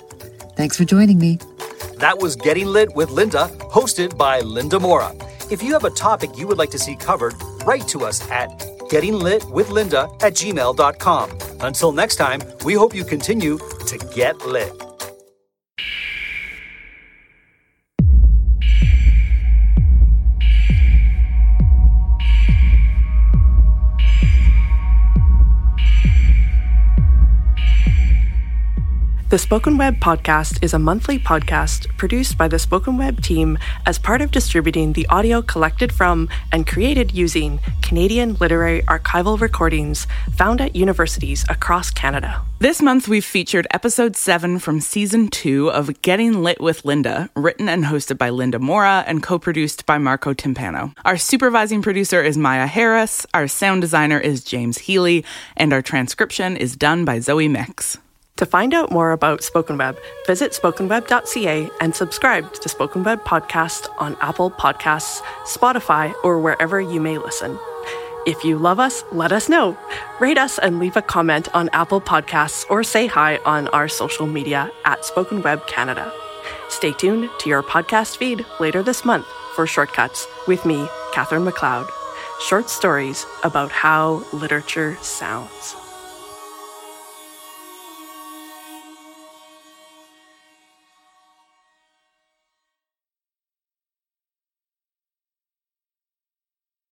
Thanks 0.56 0.76
for 0.76 0.84
joining 0.84 1.18
me. 1.18 1.38
That 1.98 2.18
was 2.18 2.36
Getting 2.36 2.66
Lit 2.66 2.94
with 2.94 3.10
Linda, 3.10 3.48
hosted 3.58 4.16
by 4.16 4.40
Linda 4.40 4.78
Morra. 4.78 5.12
If 5.50 5.62
you 5.62 5.72
have 5.72 5.84
a 5.84 5.90
topic 5.90 6.36
you 6.36 6.46
would 6.46 6.58
like 6.58 6.70
to 6.72 6.78
see 6.78 6.94
covered, 6.94 7.34
write 7.64 7.88
to 7.88 8.04
us 8.04 8.28
at 8.30 8.50
gettinglitwithlinda 8.90 10.22
at 10.22 10.34
gmail.com. 10.34 11.38
Until 11.60 11.92
next 11.92 12.16
time, 12.16 12.40
we 12.64 12.74
hope 12.74 12.94
you 12.94 13.04
continue 13.04 13.58
to 13.86 13.98
get 14.14 14.38
lit. 14.46 14.87
The 29.30 29.36
Spoken 29.36 29.76
Web 29.76 30.00
podcast 30.00 30.64
is 30.64 30.72
a 30.72 30.78
monthly 30.78 31.18
podcast 31.18 31.86
produced 31.98 32.38
by 32.38 32.48
the 32.48 32.58
Spoken 32.58 32.96
Web 32.96 33.20
team 33.20 33.58
as 33.84 33.98
part 33.98 34.22
of 34.22 34.30
distributing 34.30 34.94
the 34.94 35.06
audio 35.08 35.42
collected 35.42 35.92
from 35.92 36.30
and 36.50 36.66
created 36.66 37.12
using 37.12 37.60
Canadian 37.82 38.36
literary 38.40 38.80
archival 38.84 39.38
recordings 39.38 40.06
found 40.34 40.62
at 40.62 40.74
universities 40.74 41.44
across 41.50 41.90
Canada. 41.90 42.40
This 42.60 42.80
month, 42.80 43.06
we've 43.06 43.22
featured 43.22 43.66
episode 43.70 44.16
seven 44.16 44.58
from 44.58 44.80
season 44.80 45.28
two 45.28 45.70
of 45.72 46.00
Getting 46.00 46.42
Lit 46.42 46.62
with 46.62 46.86
Linda, 46.86 47.28
written 47.36 47.68
and 47.68 47.84
hosted 47.84 48.16
by 48.16 48.30
Linda 48.30 48.58
Morra 48.58 49.04
and 49.06 49.22
co 49.22 49.38
produced 49.38 49.84
by 49.84 49.98
Marco 49.98 50.32
Timpano. 50.32 50.94
Our 51.04 51.18
supervising 51.18 51.82
producer 51.82 52.22
is 52.22 52.38
Maya 52.38 52.66
Harris, 52.66 53.26
our 53.34 53.46
sound 53.46 53.82
designer 53.82 54.18
is 54.18 54.42
James 54.42 54.78
Healy, 54.78 55.22
and 55.54 55.74
our 55.74 55.82
transcription 55.82 56.56
is 56.56 56.76
done 56.76 57.04
by 57.04 57.20
Zoe 57.20 57.46
Mix. 57.46 57.98
To 58.38 58.46
find 58.46 58.72
out 58.72 58.92
more 58.92 59.10
about 59.10 59.42
Spoken 59.42 59.78
Web, 59.78 59.98
visit 60.24 60.52
spokenweb.ca 60.52 61.70
and 61.80 61.94
subscribe 61.94 62.52
to 62.54 62.68
Spoken 62.68 63.02
Web 63.02 63.24
Podcast 63.24 63.88
on 63.98 64.16
Apple 64.20 64.52
Podcasts, 64.52 65.22
Spotify, 65.42 66.14
or 66.22 66.38
wherever 66.38 66.80
you 66.80 67.00
may 67.00 67.18
listen. 67.18 67.58
If 68.26 68.44
you 68.44 68.56
love 68.56 68.78
us, 68.78 69.02
let 69.10 69.32
us 69.32 69.48
know. 69.48 69.76
Rate 70.20 70.38
us 70.38 70.56
and 70.60 70.78
leave 70.78 70.96
a 70.96 71.02
comment 71.02 71.52
on 71.52 71.68
Apple 71.72 72.00
Podcasts 72.00 72.64
or 72.70 72.84
say 72.84 73.08
hi 73.08 73.38
on 73.44 73.66
our 73.68 73.88
social 73.88 74.28
media 74.28 74.70
at 74.84 75.04
Spoken 75.04 75.42
Web 75.42 75.66
Canada. 75.66 76.12
Stay 76.68 76.92
tuned 76.92 77.28
to 77.40 77.48
your 77.48 77.64
podcast 77.64 78.18
feed 78.18 78.46
later 78.60 78.84
this 78.84 79.04
month 79.04 79.26
for 79.56 79.66
Shortcuts 79.66 80.28
with 80.46 80.64
me, 80.64 80.86
Catherine 81.12 81.44
McLeod. 81.44 81.88
Short 82.46 82.70
stories 82.70 83.26
about 83.42 83.72
how 83.72 84.24
literature 84.32 84.96
sounds. 85.02 85.74